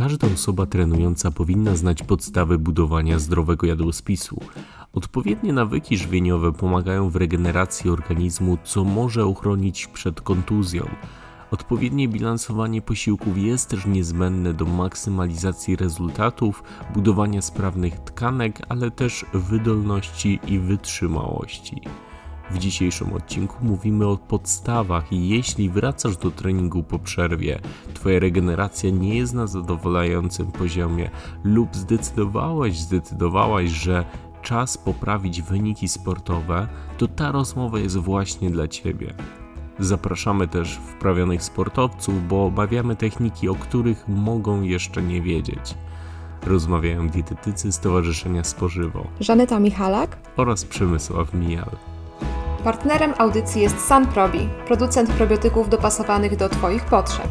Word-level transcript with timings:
każda 0.00 0.26
osoba 0.26 0.66
trenująca 0.66 1.30
powinna 1.30 1.76
znać 1.76 2.02
podstawy 2.02 2.58
budowania 2.58 3.18
zdrowego 3.18 3.66
jadłospisu. 3.66 4.40
Odpowiednie 4.92 5.52
nawyki 5.52 5.98
żywieniowe 5.98 6.52
pomagają 6.52 7.10
w 7.10 7.16
regeneracji 7.16 7.90
organizmu, 7.90 8.58
co 8.64 8.84
może 8.84 9.26
uchronić 9.26 9.86
przed 9.86 10.20
kontuzją. 10.20 10.88
Odpowiednie 11.50 12.08
bilansowanie 12.08 12.82
posiłków 12.82 13.38
jest 13.38 13.68
też 13.68 13.86
niezbędne 13.86 14.54
do 14.54 14.64
maksymalizacji 14.64 15.76
rezultatów, 15.76 16.62
budowania 16.94 17.42
sprawnych 17.42 18.00
tkanek, 18.00 18.62
ale 18.68 18.90
też 18.90 19.26
wydolności 19.34 20.40
i 20.46 20.58
wytrzymałości. 20.58 21.80
W 22.50 22.58
dzisiejszym 22.58 23.12
odcinku 23.12 23.56
mówimy 23.62 24.06
o 24.06 24.16
podstawach 24.16 25.12
i 25.12 25.28
jeśli 25.28 25.70
wracasz 25.70 26.16
do 26.16 26.30
treningu 26.30 26.82
po 26.82 26.98
przerwie, 26.98 27.60
Twoja 27.94 28.18
regeneracja 28.18 28.90
nie 28.90 29.18
jest 29.18 29.34
na 29.34 29.46
zadowalającym 29.46 30.46
poziomie 30.46 31.10
lub 31.44 31.76
zdecydowałeś, 31.76 32.80
zdecydowałaś, 32.80 33.70
że 33.70 34.04
czas 34.42 34.78
poprawić 34.78 35.42
wyniki 35.42 35.88
sportowe, 35.88 36.68
to 36.98 37.08
ta 37.08 37.32
rozmowa 37.32 37.78
jest 37.78 37.96
właśnie 37.96 38.50
dla 38.50 38.68
Ciebie. 38.68 39.14
Zapraszamy 39.78 40.48
też 40.48 40.76
wprawionych 40.76 41.42
sportowców, 41.42 42.28
bo 42.28 42.44
obawiamy 42.44 42.96
techniki, 42.96 43.48
o 43.48 43.54
których 43.54 44.08
mogą 44.08 44.62
jeszcze 44.62 45.02
nie 45.02 45.22
wiedzieć. 45.22 45.74
Rozmawiają 46.46 47.08
dietetycy 47.08 47.72
Stowarzyszenia 47.72 48.44
Spożywo 48.44 49.06
Żaneta 49.20 49.60
Michalak 49.60 50.18
oraz 50.36 50.64
Przemysław 50.64 51.34
Mijal. 51.34 51.89
Partnerem 52.64 53.14
audycji 53.18 53.62
jest 53.62 53.88
Sunprobi, 53.88 54.48
producent 54.66 55.10
probiotyków 55.10 55.68
dopasowanych 55.68 56.36
do 56.36 56.48
Twoich 56.48 56.84
potrzeb. 56.84 57.28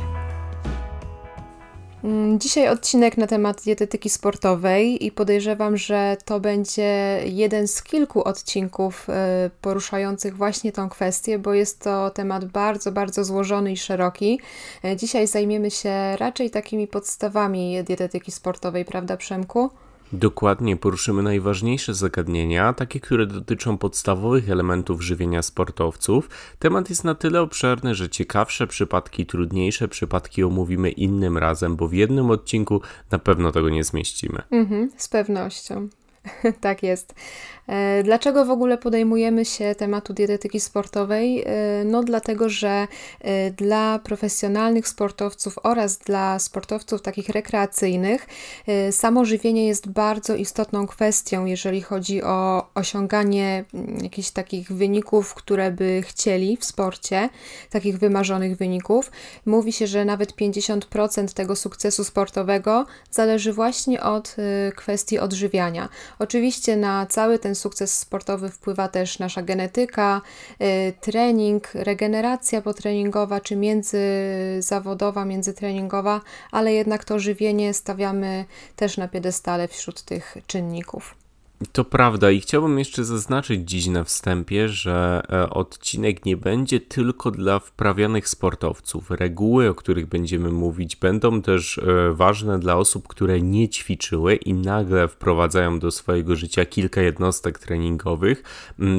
Mm, 2.03 2.39
dzisiaj 2.39 2.69
odcinek 2.69 3.17
na 3.17 3.27
temat 3.27 3.61
dietetyki 3.61 4.09
sportowej 4.09 5.05
i 5.05 5.11
podejrzewam, 5.11 5.77
że 5.77 6.17
to 6.25 6.39
będzie 6.39 7.19
jeden 7.25 7.67
z 7.67 7.83
kilku 7.83 8.23
odcinków 8.23 9.07
y, 9.09 9.13
poruszających 9.61 10.37
właśnie 10.37 10.71
tą 10.71 10.89
kwestię, 10.89 11.39
bo 11.39 11.53
jest 11.53 11.79
to 11.79 12.09
temat 12.09 12.45
bardzo, 12.45 12.91
bardzo 12.91 13.23
złożony 13.23 13.71
i 13.71 13.77
szeroki. 13.77 14.39
Y, 14.85 14.95
dzisiaj 14.95 15.27
zajmiemy 15.27 15.71
się 15.71 16.17
raczej 16.17 16.49
takimi 16.49 16.87
podstawami 16.87 17.83
dietetyki 17.83 18.31
sportowej, 18.31 18.85
prawda 18.85 19.17
Przemku? 19.17 19.69
Dokładnie 20.13 20.77
poruszymy 20.77 21.23
najważniejsze 21.23 21.93
zagadnienia, 21.93 22.73
takie, 22.73 22.99
które 22.99 23.25
dotyczą 23.25 23.77
podstawowych 23.77 24.49
elementów 24.49 25.01
żywienia 25.01 25.41
sportowców. 25.41 26.29
Temat 26.59 26.89
jest 26.89 27.03
na 27.03 27.15
tyle 27.15 27.41
obszerny, 27.41 27.95
że 27.95 28.09
ciekawsze 28.09 28.67
przypadki, 28.67 29.25
trudniejsze 29.25 29.87
przypadki 29.87 30.43
omówimy 30.43 30.91
innym 30.91 31.37
razem, 31.37 31.75
bo 31.75 31.87
w 31.87 31.93
jednym 31.93 32.31
odcinku 32.31 32.81
na 33.11 33.19
pewno 33.19 33.51
tego 33.51 33.69
nie 33.69 33.83
zmieścimy. 33.83 34.41
Mhm, 34.51 34.91
z 34.97 35.07
pewnością. 35.07 35.89
tak 36.61 36.83
jest. 36.83 37.13
E, 37.69 38.03
dlaczego 38.03 38.45
w 38.45 38.49
ogóle 38.49 38.77
podejmujemy 38.77 39.45
się 39.45 39.75
tematu 39.75 40.13
dietetyki 40.13 40.59
sportowej? 40.59 41.43
E, 41.45 41.83
no, 41.85 42.03
dlatego, 42.03 42.49
że 42.49 42.87
e, 43.21 43.51
dla 43.51 43.99
profesjonalnych 43.99 44.87
sportowców 44.87 45.59
oraz 45.63 45.97
dla 45.97 46.39
sportowców 46.39 47.01
takich 47.01 47.29
rekreacyjnych 47.29 48.27
samo 48.91 49.25
żywienie 49.25 49.67
jest 49.67 49.89
bardzo 49.89 50.35
istotną 50.35 50.87
kwestią, 50.87 51.45
jeżeli 51.45 51.81
chodzi 51.81 52.23
o 52.23 52.67
osiąganie 52.75 53.65
mm, 53.73 53.97
jakichś 54.03 54.29
takich 54.29 54.71
wyników, 54.71 55.33
które 55.33 55.71
by 55.71 56.01
chcieli 56.05 56.57
w 56.57 56.65
sporcie, 56.65 57.29
takich 57.69 57.99
wymarzonych 57.99 58.57
wyników. 58.57 59.11
Mówi 59.45 59.73
się, 59.73 59.87
że 59.87 60.05
nawet 60.05 60.35
50% 60.35 61.33
tego 61.33 61.55
sukcesu 61.55 62.03
sportowego 62.03 62.85
zależy 63.11 63.53
właśnie 63.53 64.03
od 64.03 64.35
kwestii 64.75 65.19
odżywiania. 65.19 65.89
Oczywiście 66.19 66.77
na 66.77 67.05
cały 67.05 67.39
ten 67.39 67.55
sukces 67.55 67.99
sportowy 67.99 68.49
wpływa 68.49 68.87
też 68.87 69.19
nasza 69.19 69.41
genetyka, 69.41 70.21
y, 70.61 70.93
trening, 71.01 71.73
regeneracja 71.73 72.61
potreningowa 72.61 73.41
czy 73.41 73.55
międzyzawodowa, 73.55 75.25
międzytreningowa, 75.25 76.21
ale 76.51 76.73
jednak 76.73 77.05
to 77.05 77.19
żywienie 77.19 77.73
stawiamy 77.73 78.45
też 78.75 78.97
na 78.97 79.07
piedestale 79.07 79.67
wśród 79.67 80.01
tych 80.01 80.37
czynników. 80.47 81.18
To 81.71 81.85
prawda 81.85 82.31
i 82.31 82.39
chciałbym 82.39 82.79
jeszcze 82.79 83.05
zaznaczyć 83.05 83.69
dziś 83.69 83.87
na 83.87 84.03
wstępie, 84.03 84.69
że 84.69 85.21
e, 85.31 85.49
odcinek 85.49 86.25
nie 86.25 86.37
będzie 86.37 86.79
tylko 86.79 87.31
dla 87.31 87.59
wprawionych 87.59 88.29
sportowców. 88.29 89.11
Reguły, 89.11 89.69
o 89.69 89.75
których 89.75 90.05
będziemy 90.05 90.51
mówić, 90.51 90.95
będą 90.95 91.41
też 91.41 91.77
e, 91.77 92.13
ważne 92.13 92.59
dla 92.59 92.77
osób, 92.77 93.07
które 93.07 93.41
nie 93.41 93.69
ćwiczyły 93.69 94.35
i 94.35 94.53
nagle 94.53 95.07
wprowadzają 95.07 95.79
do 95.79 95.91
swojego 95.91 96.35
życia 96.35 96.65
kilka 96.65 97.01
jednostek 97.01 97.59
treningowych, 97.59 98.43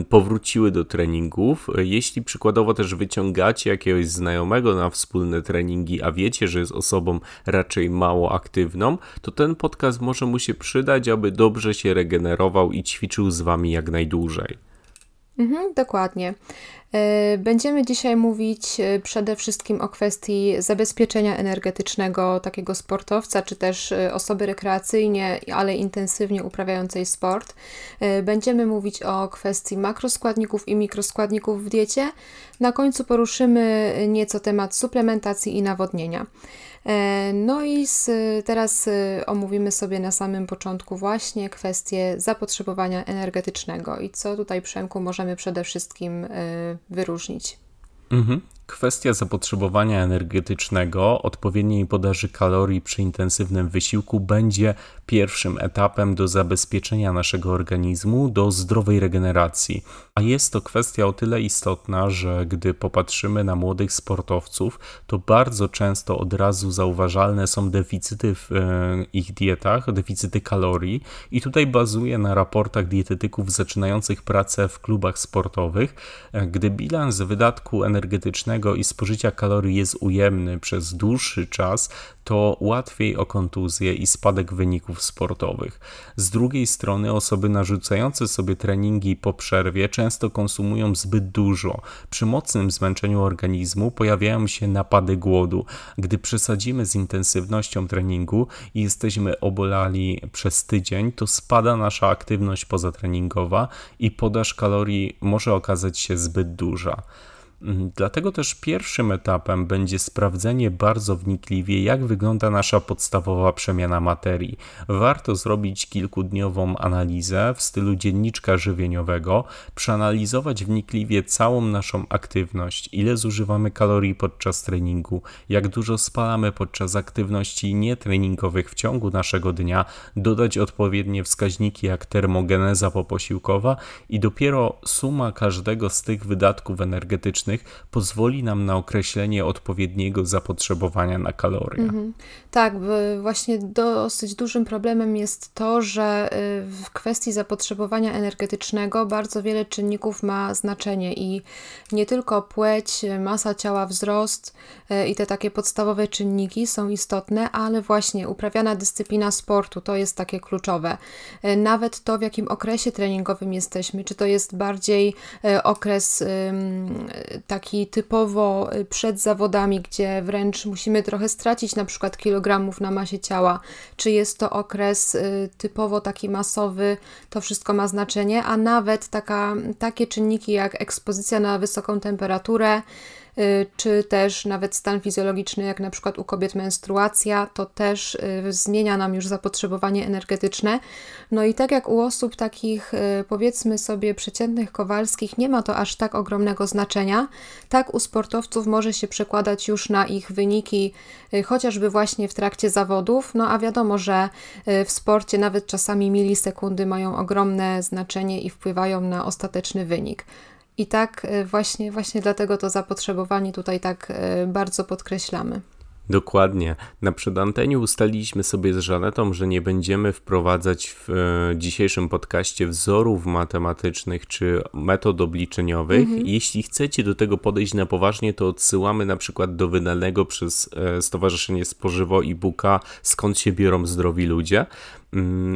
powróciły 0.08 0.70
do 0.70 0.84
treningów. 0.84 1.68
Jeśli 1.78 2.22
przykładowo 2.22 2.74
też 2.74 2.94
wyciągacie 2.94 3.70
jakiegoś 3.70 4.08
znajomego 4.08 4.74
na 4.74 4.90
wspólne 4.90 5.42
treningi, 5.42 6.02
a 6.02 6.12
wiecie, 6.12 6.48
że 6.48 6.58
jest 6.58 6.72
osobą 6.72 7.20
raczej 7.46 7.90
mało 7.90 8.32
aktywną, 8.32 8.98
to 9.20 9.30
ten 9.30 9.54
podcast 9.54 10.00
może 10.00 10.26
mu 10.26 10.38
się 10.38 10.54
przydać, 10.54 11.08
aby 11.08 11.30
dobrze 11.30 11.74
się 11.74 11.94
regenerować 11.94 12.49
i 12.72 12.82
ćwiczył 12.82 13.30
z 13.30 13.40
Wami 13.40 13.70
jak 13.70 13.90
najdłużej. 13.90 14.58
Mhm, 15.38 15.74
dokładnie. 15.74 16.34
E, 16.92 17.38
będziemy 17.38 17.84
dzisiaj 17.84 18.16
mówić 18.16 18.80
e, 18.80 19.00
przede 19.00 19.36
wszystkim 19.36 19.80
o 19.80 19.88
kwestii 19.88 20.54
zabezpieczenia 20.58 21.36
energetycznego 21.36 22.40
takiego 22.40 22.74
sportowca, 22.74 23.42
czy 23.42 23.56
też 23.56 23.92
e, 23.92 24.14
osoby 24.14 24.46
rekreacyjnie, 24.46 25.40
ale 25.54 25.76
intensywnie 25.76 26.44
uprawiającej 26.44 27.06
sport. 27.06 27.54
Będziemy 28.22 28.66
mówić 28.66 29.02
o 29.02 29.28
kwestii 29.28 29.76
makroskładników 29.76 30.68
i 30.68 30.76
mikroskładników 30.76 31.64
w 31.64 31.68
diecie. 31.68 32.12
Na 32.60 32.72
końcu 32.72 33.04
poruszymy 33.04 33.94
nieco 34.08 34.40
temat 34.40 34.76
suplementacji 34.76 35.56
i 35.56 35.62
nawodnienia. 35.62 36.26
E, 36.86 37.32
no 37.34 37.62
i 37.62 37.86
z, 37.86 38.10
teraz 38.46 38.88
e, 38.88 39.26
omówimy 39.26 39.72
sobie 39.72 40.00
na 40.00 40.10
samym 40.10 40.46
początku 40.46 40.96
właśnie 40.96 41.50
kwestię 41.50 42.14
zapotrzebowania 42.16 43.04
energetycznego 43.04 43.98
i 43.98 44.10
co 44.10 44.36
tutaj, 44.36 44.62
Przemku, 44.62 45.00
możemy 45.00 45.36
przede 45.36 45.64
wszystkim 45.64 46.24
e, 46.24 46.28
wyróżnić. 46.90 47.58
Mhm. 48.10 48.40
Kwestia 48.70 49.12
zapotrzebowania 49.12 50.02
energetycznego, 50.02 51.22
odpowiedniej 51.22 51.86
podaży 51.86 52.28
kalorii 52.28 52.80
przy 52.80 53.02
intensywnym 53.02 53.68
wysiłku 53.68 54.20
będzie 54.20 54.74
pierwszym 55.06 55.58
etapem 55.60 56.14
do 56.14 56.28
zabezpieczenia 56.28 57.12
naszego 57.12 57.52
organizmu 57.52 58.28
do 58.28 58.50
zdrowej 58.50 59.00
regeneracji. 59.00 59.84
A 60.14 60.20
jest 60.20 60.52
to 60.52 60.60
kwestia 60.60 61.06
o 61.06 61.12
tyle 61.12 61.40
istotna, 61.40 62.10
że 62.10 62.46
gdy 62.46 62.74
popatrzymy 62.74 63.44
na 63.44 63.56
młodych 63.56 63.92
sportowców, 63.92 64.78
to 65.06 65.18
bardzo 65.18 65.68
często 65.68 66.18
od 66.18 66.32
razu 66.32 66.70
zauważalne 66.70 67.46
są 67.46 67.70
deficyty 67.70 68.34
w 68.34 68.52
e, 68.52 69.04
ich 69.12 69.34
dietach, 69.34 69.92
deficyty 69.92 70.40
kalorii, 70.40 71.02
i 71.30 71.40
tutaj 71.40 71.66
bazuję 71.66 72.18
na 72.18 72.34
raportach 72.34 72.88
dietetyków 72.88 73.50
zaczynających 73.52 74.22
pracę 74.22 74.68
w 74.68 74.80
klubach 74.80 75.18
sportowych. 75.18 75.94
E, 76.32 76.46
gdy 76.46 76.70
bilans 76.70 77.20
wydatku 77.20 77.84
energetycznego 77.84 78.59
i 78.74 78.84
spożycia 78.84 79.30
kalorii 79.30 79.76
jest 79.76 79.96
ujemny 80.00 80.58
przez 80.58 80.94
dłuższy 80.94 81.46
czas, 81.46 81.88
to 82.24 82.56
łatwiej 82.60 83.16
o 83.16 83.26
kontuzję 83.26 83.94
i 83.94 84.06
spadek 84.06 84.54
wyników 84.54 85.02
sportowych. 85.02 85.80
Z 86.16 86.30
drugiej 86.30 86.66
strony 86.66 87.12
osoby 87.12 87.48
narzucające 87.48 88.28
sobie 88.28 88.56
treningi 88.56 89.16
po 89.16 89.32
przerwie 89.32 89.88
często 89.88 90.30
konsumują 90.30 90.94
zbyt 90.94 91.30
dużo. 91.30 91.80
Przy 92.10 92.26
mocnym 92.26 92.70
zmęczeniu 92.70 93.22
organizmu 93.22 93.90
pojawiają 93.90 94.46
się 94.46 94.68
napady 94.68 95.16
głodu. 95.16 95.64
Gdy 95.98 96.18
przesadzimy 96.18 96.86
z 96.86 96.94
intensywnością 96.94 97.88
treningu 97.88 98.46
i 98.74 98.82
jesteśmy 98.82 99.40
obolali 99.40 100.20
przez 100.32 100.64
tydzień, 100.64 101.12
to 101.12 101.26
spada 101.26 101.76
nasza 101.76 102.08
aktywność 102.08 102.64
pozatreningowa 102.64 103.68
i 103.98 104.10
podaż 104.10 104.54
kalorii 104.54 105.16
może 105.20 105.54
okazać 105.54 105.98
się 105.98 106.18
zbyt 106.18 106.54
duża. 106.54 107.02
Mhm. 107.62 107.90
Dlatego 107.96 108.32
też 108.32 108.54
pierwszym 108.54 109.12
etapem 109.12 109.66
będzie 109.66 109.98
sprawdzenie 109.98 110.70
bardzo 110.70 111.16
wnikliwie, 111.16 111.82
jak 111.82 112.04
wygląda 112.04 112.50
nasza 112.50 112.80
podstawowa 112.80 113.52
przemiana 113.52 114.00
materii. 114.00 114.58
Warto 114.88 115.36
zrobić 115.36 115.86
kilkudniową 115.86 116.76
analizę 116.76 117.54
w 117.56 117.62
stylu 117.62 117.94
dzienniczka 117.94 118.56
żywieniowego, 118.56 119.44
przeanalizować 119.74 120.64
wnikliwie 120.64 121.22
całą 121.22 121.60
naszą 121.60 122.04
aktywność, 122.08 122.88
ile 122.92 123.16
zużywamy 123.16 123.70
kalorii 123.70 124.14
podczas 124.14 124.62
treningu, 124.62 125.22
jak 125.48 125.68
dużo 125.68 125.98
spalamy 125.98 126.52
podczas 126.52 126.96
aktywności 126.96 127.74
nietreningowych 127.74 128.70
w 128.70 128.74
ciągu 128.74 129.10
naszego 129.10 129.52
dnia, 129.52 129.84
dodać 130.16 130.58
odpowiednie 130.58 131.24
wskaźniki 131.24 131.86
jak 131.86 132.06
termogeneza 132.06 132.90
poposiłkowa 132.90 133.76
i 134.08 134.20
dopiero 134.20 134.78
suma 134.84 135.32
każdego 135.32 135.90
z 135.90 136.02
tych 136.02 136.26
wydatków 136.26 136.80
energetycznych 136.80 137.49
energetycznych 137.50 137.86
pozwoli 137.90 138.42
nam 138.42 138.66
na 138.66 138.76
określenie 138.76 139.44
odpowiedniego 139.44 140.26
zapotrzebowania 140.26 141.18
na 141.18 141.32
kalorie. 141.32 141.82
Mhm. 141.82 142.12
Tak, 142.50 142.74
właśnie 143.22 143.58
dosyć 143.58 144.34
dużym 144.34 144.64
problemem 144.64 145.16
jest 145.16 145.54
to, 145.54 145.82
że 145.82 146.28
y, 146.32 146.62
w 146.66 146.90
kwestii 146.90 147.32
zapotrzebowania 147.32 148.12
energetycznego 148.12 149.06
bardzo 149.06 149.42
wiele 149.42 149.64
czynników 149.64 150.22
ma 150.22 150.54
znaczenie 150.54 151.14
i 151.14 151.42
nie 151.92 152.06
tylko 152.06 152.42
płeć, 152.42 153.04
masa 153.20 153.54
ciała, 153.54 153.86
wzrost 153.86 154.54
y, 154.90 155.08
i 155.08 155.14
te 155.14 155.26
takie 155.26 155.50
podstawowe 155.50 156.08
czynniki 156.08 156.66
są 156.66 156.88
istotne, 156.88 157.50
ale 157.50 157.82
właśnie 157.82 158.28
uprawiana 158.28 158.76
dyscyplina 158.76 159.30
sportu 159.30 159.80
to 159.80 159.96
jest 159.96 160.16
takie 160.16 160.40
kluczowe. 160.40 160.98
Y, 161.44 161.56
nawet 161.56 162.00
to, 162.04 162.18
w 162.18 162.22
jakim 162.22 162.48
okresie 162.48 162.92
treningowym 162.92 163.54
jesteśmy, 163.54 164.04
czy 164.04 164.14
to 164.14 164.26
jest 164.26 164.56
bardziej 164.56 165.14
okres 165.64 166.24
taki 167.46 167.86
typowo 167.86 168.70
przed 168.90 169.20
zawodami, 169.20 169.80
gdzie 169.80 170.22
wręcz 170.22 170.66
musimy 170.66 171.02
trochę 171.02 171.28
stracić 171.28 171.76
na 171.76 171.84
przykład 171.84 172.16
kilogramów 172.16 172.80
na 172.80 172.90
masie 172.90 173.18
ciała, 173.18 173.60
czy 173.96 174.10
jest 174.10 174.38
to 174.38 174.50
okres 174.50 175.14
y, 175.14 175.48
typowo 175.58 176.00
taki 176.00 176.28
masowy, 176.28 176.96
to 177.30 177.40
wszystko 177.40 177.72
ma 177.72 177.88
znaczenie, 177.88 178.44
a 178.44 178.56
nawet 178.56 179.08
taka, 179.08 179.54
takie 179.78 180.06
czynniki 180.06 180.52
jak 180.52 180.82
ekspozycja 180.82 181.40
na 181.40 181.58
wysoką 181.58 182.00
temperaturę, 182.00 182.82
Y, 182.82 182.82
czy 183.76 184.04
też 184.04 184.44
nawet 184.44 184.74
stan 184.74 185.00
fizjologiczny, 185.00 185.64
jak 185.64 185.80
na 185.80 185.90
przykład 185.90 186.18
u 186.18 186.24
kobiet 186.24 186.54
menstruacja, 186.54 187.46
to 187.54 187.66
też 187.66 188.14
y, 188.14 188.52
zmienia 188.52 188.96
nam 188.96 189.14
już 189.14 189.26
zapotrzebowanie 189.26 190.06
energetyczne. 190.06 190.80
No 191.30 191.44
i 191.44 191.54
tak 191.54 191.70
jak 191.70 191.88
u 191.88 192.00
osób 192.00 192.36
takich, 192.36 192.94
y, 192.94 193.24
powiedzmy 193.28 193.78
sobie, 193.78 194.14
przeciętnych 194.14 194.72
kowalskich, 194.72 195.38
nie 195.38 195.48
ma 195.48 195.62
to 195.62 195.76
aż 195.76 195.96
tak 195.96 196.14
ogromnego 196.14 196.66
znaczenia, 196.66 197.28
tak 197.68 197.94
u 197.94 198.00
sportowców 198.00 198.66
może 198.66 198.92
się 198.92 199.08
przekładać 199.08 199.68
już 199.68 199.88
na 199.88 200.06
ich 200.06 200.32
wyniki, 200.32 200.92
chociażby 201.44 201.90
właśnie 201.90 202.28
w 202.28 202.34
trakcie 202.34 202.70
zawodów. 202.70 203.34
No 203.34 203.50
a 203.50 203.58
wiadomo, 203.58 203.98
że 203.98 204.28
w 204.84 204.90
sporcie 204.90 205.38
nawet 205.38 205.66
czasami 205.66 206.10
milisekundy 206.10 206.86
mają 206.86 207.16
ogromne 207.16 207.82
znaczenie 207.82 208.40
i 208.40 208.50
wpływają 208.50 209.00
na 209.00 209.24
ostateczny 209.24 209.84
wynik. 209.86 210.24
I 210.80 210.86
tak 210.86 211.24
e, 211.24 211.44
właśnie, 211.44 211.92
właśnie 211.92 212.20
dlatego 212.20 212.56
to 212.56 212.70
zapotrzebowanie 212.70 213.52
tutaj 213.52 213.80
tak 213.80 214.06
e, 214.10 214.46
bardzo 214.46 214.84
podkreślamy. 214.84 215.60
Dokładnie. 216.10 216.76
Na 217.02 217.12
przedanteniu 217.12 217.80
ustaliliśmy 217.80 218.42
sobie 218.42 218.74
z 218.74 218.78
Żanetą, 218.78 219.32
że 219.32 219.46
nie 219.46 219.60
będziemy 219.60 220.12
wprowadzać 220.12 220.88
w 220.90 221.10
e, 221.10 221.58
dzisiejszym 221.58 222.08
podcaście 222.08 222.66
wzorów 222.66 223.26
matematycznych 223.26 224.26
czy 224.26 224.62
metod 224.72 225.20
obliczeniowych. 225.20 226.00
Mhm. 226.00 226.26
Jeśli 226.26 226.62
chcecie 226.62 227.02
do 227.02 227.14
tego 227.14 227.38
podejść 227.38 227.74
na 227.74 227.86
poważnie, 227.86 228.34
to 228.34 228.48
odsyłamy 228.48 229.06
na 229.06 229.16
przykład 229.16 229.56
do 229.56 229.68
wydanego 229.68 230.24
przez 230.24 230.70
e, 230.76 231.02
Stowarzyszenie 231.02 231.64
Spożywo 231.64 232.24
e-booka 232.24 232.80
Skąd 233.02 233.38
się 233.38 233.52
biorą 233.52 233.86
zdrowi 233.86 234.26
ludzie, 234.26 234.66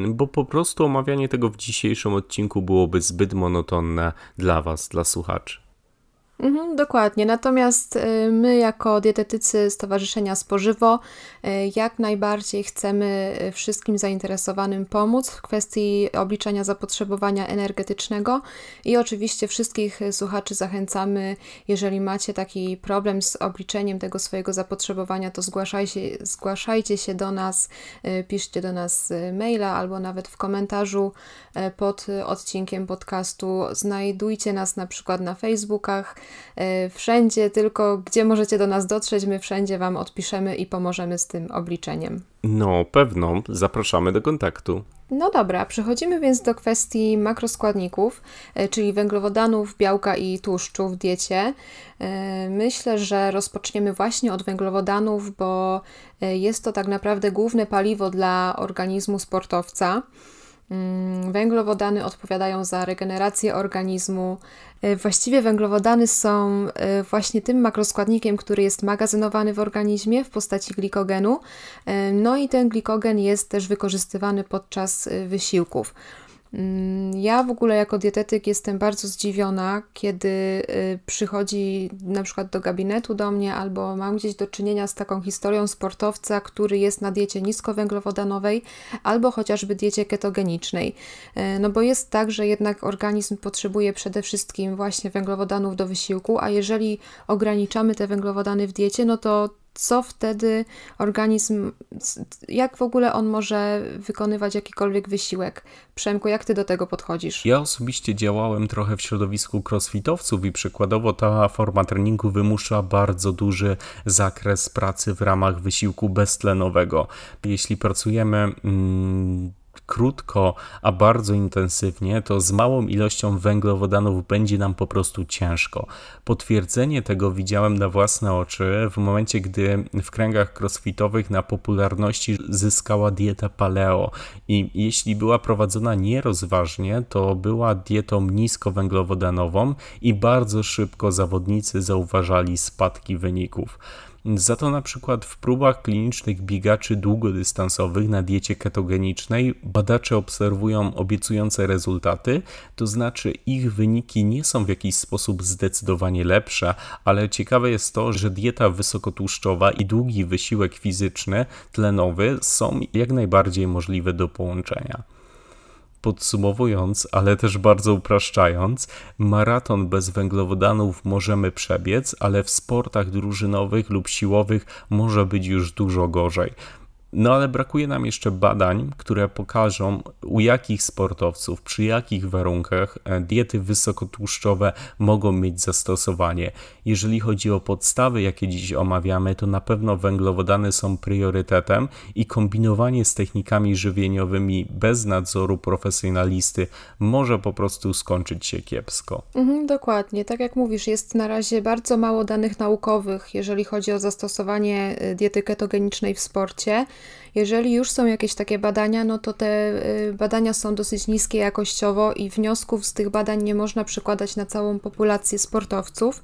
bo 0.09 0.27
po 0.27 0.45
prostu 0.45 0.85
omawianie 0.85 1.29
tego 1.29 1.51
w 1.51 1.56
dzisiejszym 1.56 2.15
odcinku 2.15 2.62
byłoby 2.62 3.01
zbyt 3.01 3.35
monotonne 3.35 4.12
dla 4.39 4.62
Was, 4.62 4.89
dla 4.89 5.05
słuchaczy. 5.05 5.64
Mhm, 6.39 6.77
dokładnie. 6.77 7.27
Natomiast 7.27 7.97
y, 7.97 8.33
my, 8.33 8.57
jako 8.57 9.01
dietetycy 9.01 9.71
Stowarzyszenia 9.71 10.35
Spożywo, 10.35 11.01
y, 11.45 11.49
jak 11.77 11.99
najbardziej 11.99 12.65
chcemy 12.65 13.39
y, 13.43 13.53
wszystkim 13.53 13.99
zainteresowanym 13.99 14.87
pomóc 14.87 15.31
w 15.31 15.43
kwestii 15.43 16.09
obliczania 16.13 16.65
zapotrzebowania 16.65 17.47
energetycznego 17.47 18.43
i 18.85 18.97
oczywiście 18.97 19.49
wszystkich 19.49 20.01
słuchaczy 20.11 20.55
zachęcamy, 20.55 21.37
jeżeli 21.69 22.01
macie 22.01 22.35
taki 22.35 22.77
problem 22.77 23.23
z 23.23 23.37
obliczeniem 23.37 23.99
tego 23.99 24.19
swojego 24.19 24.53
zapotrzebowania, 24.53 25.31
to 25.31 25.43
zgłaszajcie, 25.43 26.01
zgłaszajcie 26.21 26.99
się 26.99 27.15
do 27.15 27.31
nas, 27.31 27.69
piszcie 28.29 28.61
do 28.61 28.73
nas 28.73 29.13
maila 29.33 29.73
albo 29.73 30.01
nawet 30.01 30.29
w 30.29 30.37
komentarzu 30.37 31.13
pod 31.77 32.07
odcinkiem 32.25 32.87
podcastu. 32.87 33.63
Znajdujcie 33.73 34.53
nas 34.53 34.77
na 34.77 34.87
przykład 34.87 35.21
na 35.21 35.35
Facebookach 35.35 36.17
wszędzie, 36.91 37.50
tylko 37.50 37.99
gdzie 37.99 38.25
możecie 38.25 38.59
do 38.59 38.67
nas 38.67 38.87
dotrzeć, 38.87 39.26
my 39.26 39.38
wszędzie 39.38 39.79
Wam 39.79 39.97
odpiszemy 39.97 40.56
i 40.56 40.67
pomożemy 40.67 41.19
z 41.19 41.26
tym 41.26 41.50
obliczeniem. 41.50 42.23
No, 42.44 42.85
pewno. 42.85 43.43
Zapraszamy 43.49 44.12
do 44.12 44.23
kontaktu. 44.23 44.82
No 45.11 45.31
dobra, 45.31 45.67
przechodzimy 45.67 46.21
więc 46.21 46.43
do 46.43 46.55
kwestii 46.55 47.19
makroskładników, 47.19 48.23
e, 48.55 48.69
czyli 48.69 48.93
węglowodanów, 48.93 49.76
białka 49.76 50.17
i 50.17 50.38
tłuszczu 50.38 50.88
w 50.88 50.97
diecie. 50.97 51.55
E, 51.99 52.50
myślę, 52.50 52.99
że 52.99 53.31
rozpoczniemy 53.31 53.93
właśnie 53.93 54.32
od 54.32 54.43
węglowodanów, 54.43 55.37
bo 55.37 55.81
jest 56.20 56.65
to 56.65 56.73
tak 56.73 56.87
naprawdę 56.87 57.32
główne 57.32 57.67
paliwo 57.67 58.11
dla 58.11 58.55
organizmu 58.59 59.19
sportowca. 59.19 60.03
Mm, 60.71 61.33
węglowodany 61.33 62.05
odpowiadają 62.05 62.65
za 62.65 62.85
regenerację 62.85 63.55
organizmu. 63.55 64.39
E, 64.83 64.97
właściwie 64.97 65.43
węglowodany 65.43 66.07
są 66.07 66.67
e, 66.75 67.03
właśnie 67.03 67.43
tym 67.43 67.61
makroskładnikiem, 67.61 68.37
który 68.37 68.63
jest 68.63 68.83
magazynowany 68.83 69.55
w 69.55 69.59
organizmie 69.59 70.25
w 70.25 70.31
postaci 70.31 70.75
glikogenu. 70.75 71.41
E, 71.87 72.13
no 72.13 72.37
i 72.37 72.49
ten 72.49 72.69
glikogen 72.69 73.19
jest 73.19 73.51
też 73.51 73.69
wykorzystywany 73.69 74.45
podczas 74.45 75.09
wysiłków. 75.27 75.95
Mm, 76.55 77.17
ja 77.17 77.43
w 77.43 77.51
ogóle 77.51 77.77
jako 77.77 77.99
dietetyk 77.99 78.47
jestem 78.47 78.79
bardzo 78.79 79.09
zdziwiona, 79.09 79.83
kiedy 79.93 80.29
y, 80.29 80.99
przychodzi 81.06 81.91
na 82.03 82.23
przykład 82.23 82.51
do 82.51 82.61
gabinetu 82.61 83.15
do 83.15 83.31
mnie 83.31 83.55
albo 83.55 83.97
mam 83.97 84.17
gdzieś 84.17 84.35
do 84.35 84.47
czynienia 84.47 84.87
z 84.87 84.95
taką 84.95 85.23
historią 85.23 85.67
sportowca, 85.67 86.41
który 86.41 86.79
jest 86.79 87.01
na 87.01 87.11
diecie 87.11 87.43
niskowęglowodanowej 87.43 88.62
albo 89.03 89.31
chociażby 89.31 89.75
diecie 89.75 90.05
ketogenicznej. 90.05 90.95
Y, 91.37 91.59
no 91.59 91.71
bo 91.71 91.83
jest 91.83 92.11
tak, 92.11 92.31
że 92.31 92.47
jednak 92.47 92.85
organizm 92.85 93.37
potrzebuje 93.37 93.93
przede 93.93 94.23
wszystkim 94.23 94.77
właśnie 94.77 95.11
węglowodanów 95.11 95.77
do 95.77 95.87
wysiłku, 95.87 96.39
a 96.39 96.51
jeżeli 96.51 96.99
ograniczamy 97.27 97.95
te 97.95 98.06
węglowodany 98.06 98.67
w 98.67 98.73
diecie, 98.73 99.05
no 99.05 99.17
to 99.17 99.51
co 99.75 100.03
wtedy 100.03 100.65
organizm, 100.99 101.73
jak 102.49 102.76
w 102.76 102.82
ogóle 102.82 103.12
on 103.12 103.26
może 103.26 103.82
wykonywać 103.99 104.55
jakikolwiek 104.55 105.09
wysiłek? 105.09 105.65
Przemku, 105.94 106.29
jak 106.29 106.44
ty 106.44 106.55
do 106.55 106.65
tego 106.65 106.87
podchodzisz? 106.87 107.47
Ja 107.47 107.59
osobiście 107.59 108.15
działałem 108.15 108.69
trochę 108.69 108.97
w 108.97 109.03
środowisku 109.03 109.62
crossfitowców 109.71 110.44
i 110.44 110.53
przykładowo 110.53 111.12
ta 111.12 111.49
forma 111.49 111.85
treningu 111.85 112.31
wymusza 112.31 112.82
bardzo 112.82 113.32
duży 113.32 113.76
zakres 114.06 114.69
pracy 114.69 115.15
w 115.15 115.23
ramach 115.23 115.61
wysiłku 115.61 116.09
beztlenowego. 116.09 117.09
Jeśli 117.44 117.77
pracujemy. 117.77 118.53
Mm, 118.65 119.53
krótko, 119.81 120.55
a 120.83 120.93
bardzo 120.93 121.35
intensywnie, 121.35 122.23
to 122.23 122.41
z 122.41 122.53
małą 122.53 122.87
ilością 122.87 123.39
węglowodanów 123.39 124.27
będzie 124.27 124.59
nam 124.59 124.75
po 124.75 124.87
prostu 124.87 125.25
ciężko. 125.25 125.87
Potwierdzenie 126.25 127.03
tego 127.03 127.31
widziałem 127.31 127.79
na 127.79 127.89
własne 127.89 128.35
oczy 128.35 128.89
w 128.91 128.97
momencie, 128.97 129.41
gdy 129.41 129.85
w 130.03 130.11
kręgach 130.11 130.55
crossfitowych 130.61 131.31
na 131.31 131.43
popularności 131.43 132.39
zyskała 132.49 133.11
dieta 133.11 133.49
paleo 133.49 134.11
i 134.49 134.71
jeśli 134.75 135.17
była 135.17 135.39
prowadzona 135.39 135.95
nierozważnie, 135.95 137.03
to 137.09 137.35
była 137.35 137.75
dietą 137.75 138.21
niskowęglowodanową 138.31 139.75
i 140.03 140.15
bardzo 140.15 140.63
szybko 140.63 141.13
zawodnicy 141.13 141.83
zauważali 141.83 142.59
spadki 142.59 143.17
wyników. 143.17 143.79
Za 144.27 144.57
to 144.57 144.71
na 144.71 144.83
przykład 144.83 145.25
w 145.25 145.39
próbach 145.39 145.83
klinicznych 145.83 146.43
biegaczy 146.43 146.97
długodystansowych 146.97 148.09
na 148.09 148.23
diecie 148.23 148.57
ketogenicznej 148.57 149.55
badacze 149.63 150.17
obserwują 150.17 150.95
obiecujące 150.95 151.67
rezultaty, 151.67 152.43
to 152.77 152.87
znaczy 152.87 153.33
ich 153.47 153.75
wyniki 153.75 154.25
nie 154.25 154.45
są 154.45 154.65
w 154.65 154.69
jakiś 154.69 154.95
sposób 154.95 155.43
zdecydowanie 155.43 156.25
lepsze, 156.25 156.75
ale 157.05 157.29
ciekawe 157.29 157.71
jest 157.71 157.95
to, 157.95 158.13
że 158.13 158.31
dieta 158.31 158.71
wysokotłuszczowa 158.71 159.71
i 159.71 159.85
długi 159.85 160.25
wysiłek 160.25 160.75
fizyczny, 160.75 161.47
tlenowy 161.73 162.39
są 162.43 162.81
jak 162.95 163.13
najbardziej 163.13 163.67
możliwe 163.67 164.13
do 164.13 164.29
połączenia. 164.29 165.14
Podsumowując, 166.05 167.08
ale 167.13 167.37
też 167.37 167.58
bardzo 167.58 167.94
upraszczając, 167.94 168.89
maraton 169.19 169.89
bez 169.89 170.11
węglowodanów 170.11 171.05
możemy 171.05 171.53
przebiec, 171.53 172.17
ale 172.20 172.43
w 172.43 172.51
sportach 172.51 173.11
drużynowych 173.11 173.91
lub 173.91 174.08
siłowych 174.08 174.67
może 174.91 175.27
być 175.27 175.46
już 175.46 175.73
dużo 175.73 176.08
gorzej. 176.08 176.51
No 177.17 177.35
ale 177.35 177.49
brakuje 177.49 177.87
nam 177.87 178.06
jeszcze 178.06 178.31
badań, 178.31 178.91
które 178.97 179.29
pokażą, 179.29 180.03
u 180.27 180.41
jakich 180.41 180.83
sportowców, 180.83 181.63
przy 181.63 181.85
jakich 181.85 182.31
warunkach 182.31 182.99
e, 183.05 183.21
diety 183.21 183.61
wysokotłuszczowe 183.61 184.73
mogą 184.99 185.33
mieć 185.33 185.61
zastosowanie. 185.61 186.53
Jeżeli 186.85 187.21
chodzi 187.21 187.51
o 187.51 187.61
podstawy, 187.61 188.23
jakie 188.23 188.49
dziś 188.49 188.73
omawiamy, 188.73 189.35
to 189.35 189.47
na 189.47 189.61
pewno 189.61 189.97
węglowodany 189.97 190.73
są 190.73 190.99
priorytetem 190.99 191.89
i 192.15 192.27
kombinowanie 192.27 193.05
z 193.05 193.15
technikami 193.15 193.77
żywieniowymi 193.77 194.67
bez 194.71 195.05
nadzoru 195.05 195.59
profesjonalisty 195.59 196.67
może 196.99 197.39
po 197.39 197.53
prostu 197.53 197.94
skończyć 197.94 198.47
się 198.47 198.63
kiepsko. 198.63 199.23
Mhm, 199.35 199.67
dokładnie. 199.67 200.25
Tak 200.25 200.41
jak 200.41 200.56
mówisz, 200.56 200.87
jest 200.87 201.15
na 201.15 201.29
razie 201.29 201.63
bardzo 201.63 201.97
mało 201.97 202.25
danych 202.25 202.59
naukowych, 202.59 203.35
jeżeli 203.35 203.65
chodzi 203.65 203.93
o 203.93 203.99
zastosowanie 203.99 204.97
y, 205.03 205.15
diety 205.15 205.43
ketogenicznej 205.43 206.15
w 206.15 206.21
sporcie. 206.21 206.87
Jeżeli 207.34 207.72
już 207.72 207.91
są 207.91 208.06
jakieś 208.06 208.34
takie 208.34 208.58
badania, 208.58 209.05
no 209.05 209.19
to 209.19 209.32
te 209.32 209.72
y, 210.08 210.12
badania 210.12 210.53
są 210.53 210.74
dosyć 210.74 211.06
niskie 211.06 211.38
jakościowo 211.38 212.12
i 212.12 212.31
wniosków 212.31 212.86
z 212.86 212.93
tych 212.93 213.10
badań 213.10 213.43
nie 213.43 213.55
można 213.55 213.84
przekładać 213.84 214.36
na 214.36 214.46
całą 214.46 214.79
populację 214.79 215.38
sportowców. 215.38 216.22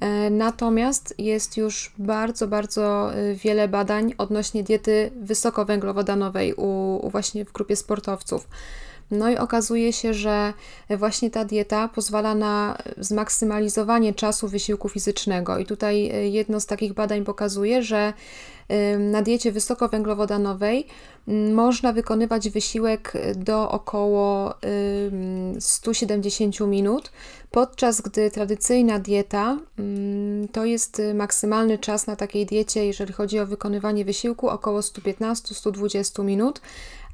E, 0.00 0.30
natomiast 0.30 1.14
jest 1.18 1.56
już 1.56 1.92
bardzo, 1.98 2.48
bardzo 2.48 3.14
y, 3.16 3.34
wiele 3.34 3.68
badań 3.68 4.14
odnośnie 4.18 4.62
diety 4.62 5.10
wysokowęglowodanowej 5.20 6.54
u, 6.54 6.98
u 7.06 7.10
właśnie 7.10 7.44
w 7.44 7.52
grupie 7.52 7.76
sportowców. 7.76 8.48
No 9.10 9.30
i 9.30 9.36
okazuje 9.36 9.92
się, 9.92 10.14
że 10.14 10.52
właśnie 10.90 11.30
ta 11.30 11.44
dieta 11.44 11.88
pozwala 11.88 12.34
na 12.34 12.78
zmaksymalizowanie 12.98 14.14
czasu 14.14 14.48
wysiłku 14.48 14.88
fizycznego. 14.88 15.58
I 15.58 15.66
tutaj 15.66 16.10
y, 16.14 16.28
jedno 16.28 16.60
z 16.60 16.66
takich 16.66 16.92
badań 16.92 17.24
pokazuje, 17.24 17.82
że 17.82 18.12
na 18.98 19.22
diecie 19.22 19.52
wysokowęglowodanowej 19.52 20.86
można 21.52 21.92
wykonywać 21.92 22.50
wysiłek 22.50 23.12
do 23.36 23.70
około 23.70 24.54
170 25.60 26.60
minut, 26.60 27.12
podczas 27.50 28.00
gdy 28.00 28.30
tradycyjna 28.30 28.98
dieta 28.98 29.58
to 30.52 30.64
jest 30.64 31.02
maksymalny 31.14 31.78
czas 31.78 32.06
na 32.06 32.16
takiej 32.16 32.46
diecie, 32.46 32.86
jeżeli 32.86 33.12
chodzi 33.12 33.40
o 33.40 33.46
wykonywanie 33.46 34.04
wysiłku, 34.04 34.48
około 34.48 34.80
115-120 34.80 36.24
minut. 36.24 36.60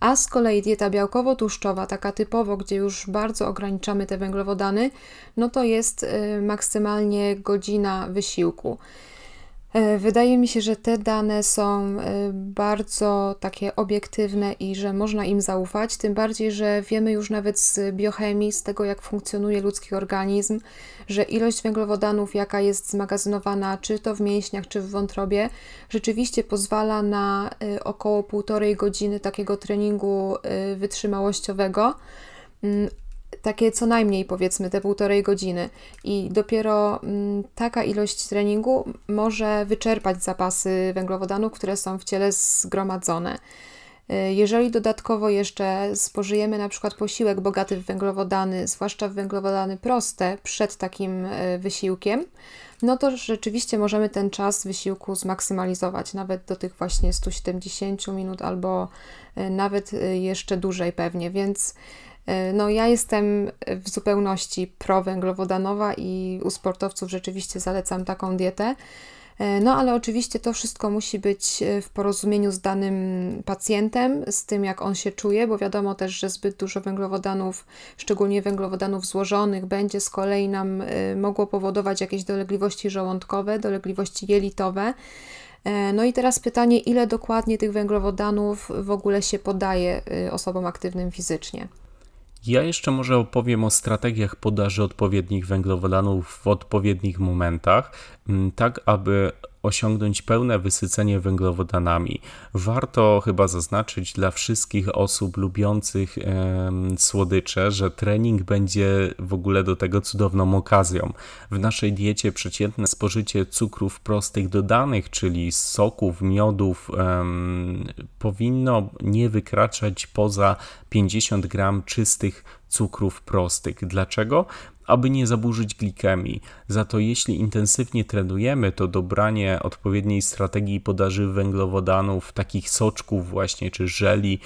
A 0.01 0.17
z 0.17 0.27
kolei 0.27 0.63
dieta 0.63 0.91
białkowo-tłuszczowa, 0.91 1.87
taka 1.87 2.13
typowo, 2.13 2.57
gdzie 2.57 2.77
już 2.77 3.07
bardzo 3.11 3.49
ograniczamy 3.49 4.07
te 4.07 4.19
węglowodany, 4.19 4.91
no 5.37 5.49
to 5.49 5.65
jest 5.65 6.03
y, 6.03 6.43
maksymalnie 6.43 7.37
godzina 7.37 8.07
wysiłku. 8.11 8.79
E, 9.75 9.99
wydaje 9.99 10.39
mi 10.39 10.49
się, 10.49 10.61
że 10.61 10.77
te 10.77 10.99
dane 10.99 11.43
są 11.43 12.01
e, 12.01 12.31
bardzo 12.33 13.37
takie 13.41 13.77
obiektywne 13.77 14.53
i 14.53 14.75
że 14.75 14.93
można 14.93 15.25
im 15.25 15.41
zaufać, 15.41 15.97
tym 15.97 16.15
bardziej, 16.15 16.53
że 16.53 16.83
wiemy 16.83 17.13
już 17.13 17.31
nawet 17.31 17.61
z 17.61 17.97
biochemii, 17.97 18.53
z 18.53 18.63
tego 18.63 18.85
jak 18.85 19.03
funkcjonuje 19.03 19.61
ludzki 19.61 19.95
organizm, 19.95 20.61
że 21.09 21.23
ilość 21.23 21.63
węglowodanów, 21.63 22.35
jaka 22.35 22.61
jest 22.61 22.91
zmagazynowana 22.91 23.79
czy 23.79 23.99
to 23.99 24.15
w 24.15 24.21
mięśniach, 24.21 24.69
czy 24.69 24.81
w 24.81 24.91
wątrobie, 24.91 25.51
rzeczywiście 25.91 26.45
pozwala 26.45 27.03
na 27.03 27.51
e, 27.63 27.85
około 27.85 28.23
półtorej 28.23 28.77
godziny 28.77 29.21
takiego 29.21 29.57
treningu 29.57 30.37
wytrzymałościowego. 30.77 31.95
Mm, 32.63 32.89
takie 33.45 33.73
co 33.73 33.87
najmniej 33.87 34.25
powiedzmy 34.25 34.71
te 34.71 34.81
półtorej 34.81 35.23
godziny 35.23 35.71
i 36.05 36.29
dopiero 36.33 37.03
mm, 37.03 37.45
taka 37.55 37.85
ilość 37.85 38.29
treningu 38.29 38.89
może 39.09 39.65
wyczerpać 39.67 40.23
zapasy 40.23 40.93
węglowodanów, 40.95 41.53
które 41.53 41.77
są 41.77 41.99
w 41.99 42.05
ciele 42.05 42.33
zgromadzone. 42.33 43.39
Y, 44.13 44.35
jeżeli 44.35 44.71
dodatkowo 44.71 45.29
jeszcze 45.29 45.97
spożyjemy 45.97 46.59
na 46.59 46.69
przykład 46.69 46.95
posiłek 46.95 47.41
bogaty 47.41 47.77
w 47.77 47.85
węglowodany, 47.85 48.69
zwłaszcza 48.69 49.09
w 49.09 49.13
węglowodany 49.13 49.77
proste, 49.77 50.39
przed 50.43 50.77
takim 50.77 51.25
y, 51.25 51.59
wysiłkiem, 51.59 52.25
no 52.83 52.97
to 52.97 53.17
rzeczywiście 53.17 53.79
możemy 53.79 54.09
ten 54.09 54.31
czas 54.31 54.67
wysiłku 54.67 55.15
zmaksymalizować, 55.15 56.15
nawet 56.15 56.45
do 56.45 56.57
tych 56.57 56.75
właśnie 56.75 57.13
170 57.13 58.09
minut 58.09 58.43
albo 58.43 58.89
y, 59.39 59.51
nawet 59.51 59.91
jeszcze 60.21 60.57
dłużej 60.57 60.93
pewnie, 60.93 61.31
więc 61.31 61.75
no, 62.55 62.69
ja 62.69 62.87
jestem 62.87 63.51
w 63.67 63.89
zupełności 63.89 64.73
prowęglowodanowa 64.79 65.95
i 65.95 66.41
u 66.45 66.51
sportowców 66.51 67.11
rzeczywiście 67.11 67.61
zalecam 67.61 68.05
taką 68.05 68.37
dietę. 68.37 68.75
E, 69.39 69.61
no, 69.61 69.75
ale 69.75 69.95
oczywiście 69.95 70.41
to 70.41 70.53
wszystko 70.53 70.91
musi 70.91 71.19
być 71.19 71.63
e, 71.63 71.83
w 71.83 71.89
porozumieniu 71.91 72.53
z 72.53 72.61
danym 72.61 73.43
pacjentem, 73.45 74.25
z 74.31 74.47
tym 74.47 74.65
jak 74.65 74.83
on 74.83 74.95
się 74.95 75.13
czuje, 75.13 75.47
bo 75.47 75.59
wiadomo 75.59 75.95
też, 75.95 76.13
że 76.13 76.31
zbyt 76.31 76.57
dużo 76.57 76.81
węglowodanów, 76.81 77.67
szczególnie 77.97 78.43
węglowodanów 78.43 79.07
złożonych, 79.07 79.67
będzie 79.67 80.01
z 80.01 80.11
kolei 80.11 80.49
nam 80.49 80.83
mogło 81.17 81.47
powodować 81.47 82.01
jakieś 82.01 82.25
dolegliwości 82.25 82.91
żołądkowe, 82.91 83.59
dolegliwości 83.59 84.33
jelitowe. 84.33 84.95
No 85.95 86.05
i 86.05 86.13
teraz 86.13 86.39
pytanie, 86.39 86.79
ile 86.79 87.07
dokładnie 87.07 87.59
tych 87.59 87.73
węglowodanów 87.73 88.71
w 88.81 88.91
ogóle 88.91 89.23
się 89.23 89.39
podaje 89.39 90.03
osobom 90.31 90.67
aktywnym 90.67 91.11
fizycznie? 91.11 91.69
Ja 92.47 92.63
jeszcze 92.63 92.91
może 92.91 93.17
opowiem 93.17 93.65
o 93.65 93.71
strategiach 93.71 94.37
podaży 94.37 94.83
odpowiednich 94.83 95.47
węglowodanów 95.47 96.29
w 96.29 96.47
odpowiednich 96.47 97.19
momentach, 97.21 97.93
mm, 98.29 98.53
tak 98.53 98.81
aby 98.87 99.33
osiągnąć 99.65 100.23
pełne 100.23 100.59
wysycenie 100.59 101.21
węglowodanami. 101.21 102.21
Warto 102.55 103.23
chyba 103.25 103.49
zaznaczyć 103.49 104.13
dla 104.13 104.31
wszystkich 104.31 104.97
osób 104.97 105.37
lubiących 105.37 106.19
słodycze, 106.97 107.71
że 107.71 107.91
trening 107.91 108.43
będzie 108.43 109.15
w 109.19 109.35
ogóle 109.35 109.65
do 109.65 109.77
tego 109.77 110.01
cudowną 110.01 110.57
okazją. 110.57 111.13
W 111.51 111.59
naszej 111.59 111.93
diecie 111.93 112.33
przeciętne 112.33 112.87
spożycie 112.87 113.47
cukrów 113.47 114.01
prostych 114.01 114.49
dodanych, 114.49 115.11
czyli 115.11 115.53
soków, 115.53 116.21
miodów, 116.23 116.91
powinno 118.19 118.89
nie 119.03 119.29
wykraczać 119.29 120.07
poza 120.07 120.57
50 120.91 121.47
gram 121.47 121.83
czystych 121.83 122.45
cukrów 122.69 123.23
prostych. 123.23 123.77
Dlaczego? 123.87 124.47
Aby 124.87 125.11
nie 125.11 125.27
zaburzyć 125.27 125.75
glikemii. 125.75 126.41
Za 126.69 126.85
to 126.85 126.99
jeśli 126.99 127.41
intensywnie 127.41 128.05
trenujemy, 128.05 128.73
to 128.73 128.89
dobranie 128.89 129.61
odpowiedniej 129.63 130.23
strategii 130.23 130.81
podaży 130.81 131.27
węglowodanów, 131.27 132.33
takich 132.33 132.71
soczków 132.71 133.29
właśnie, 133.29 133.71
czy 133.71 133.89
żeli, 133.89 134.39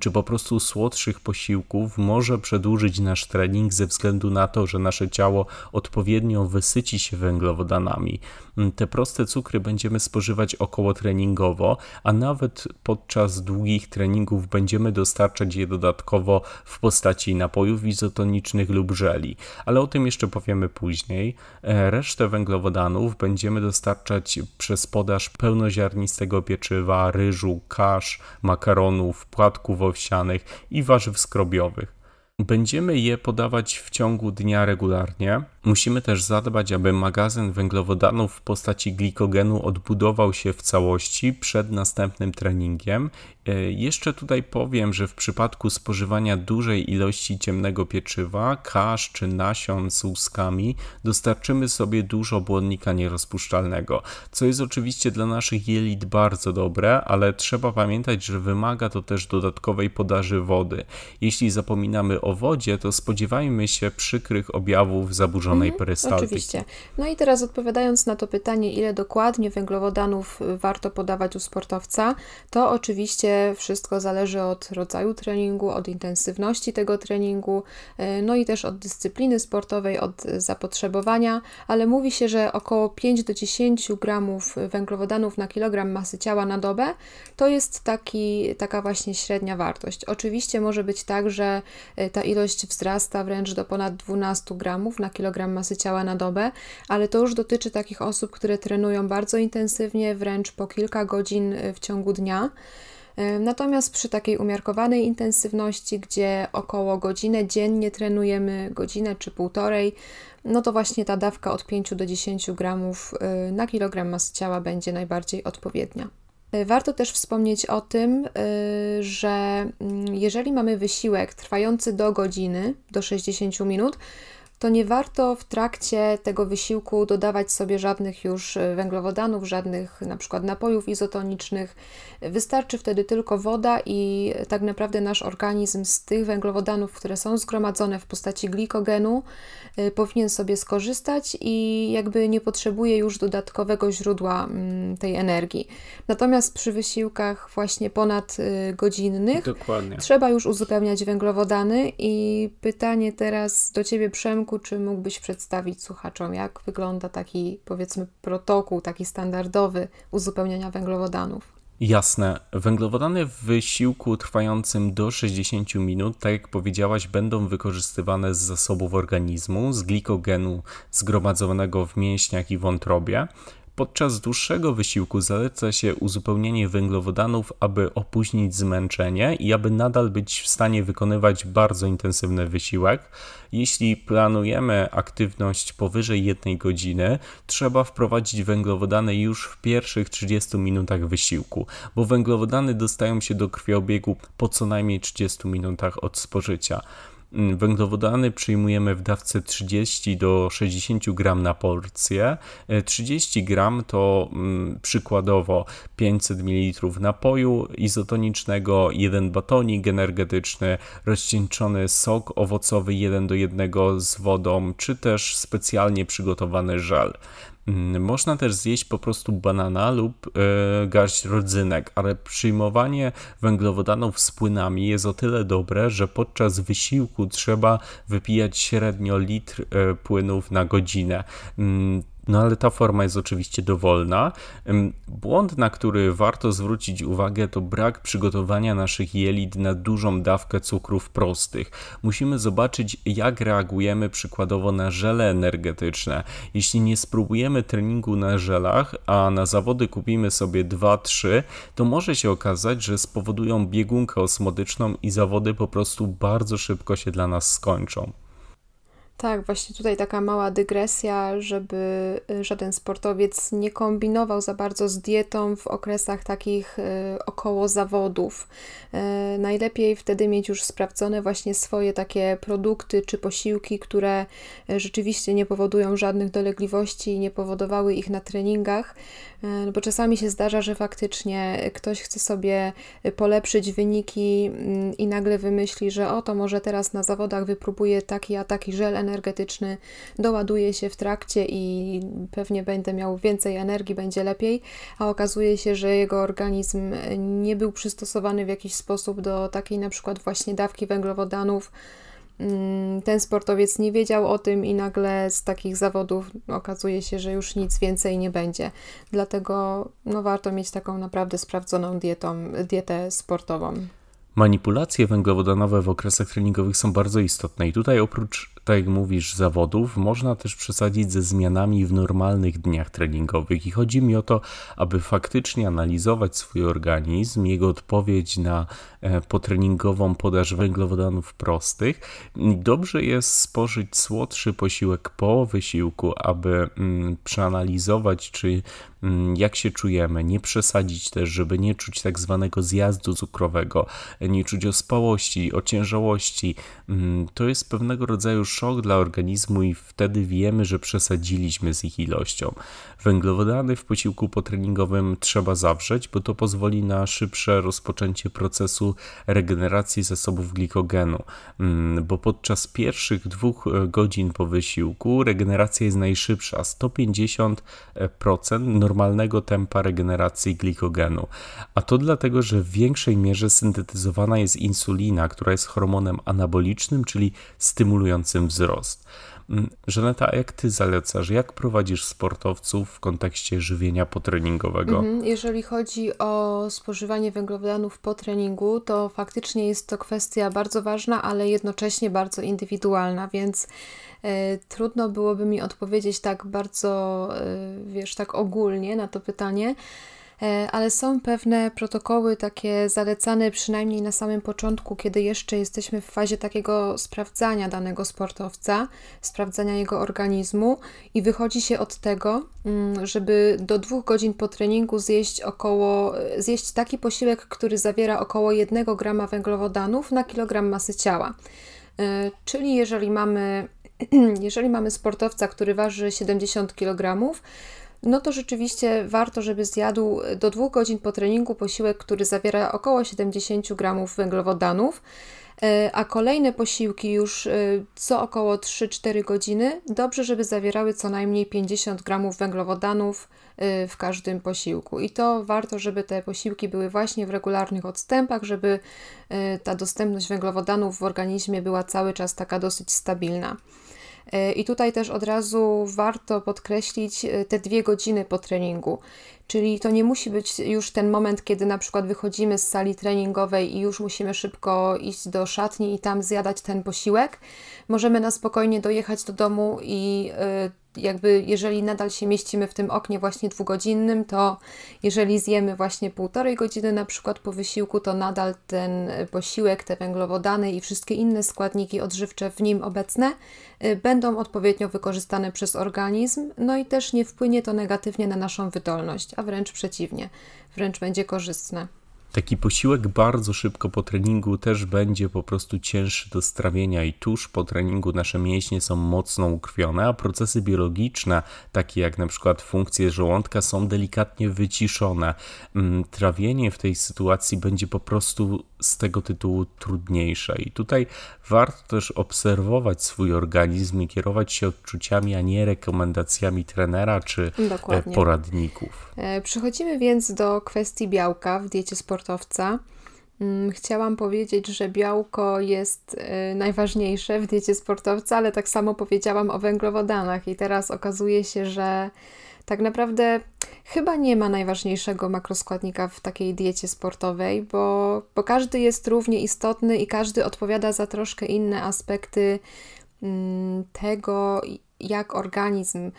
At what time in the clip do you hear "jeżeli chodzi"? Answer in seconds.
385.24-386.18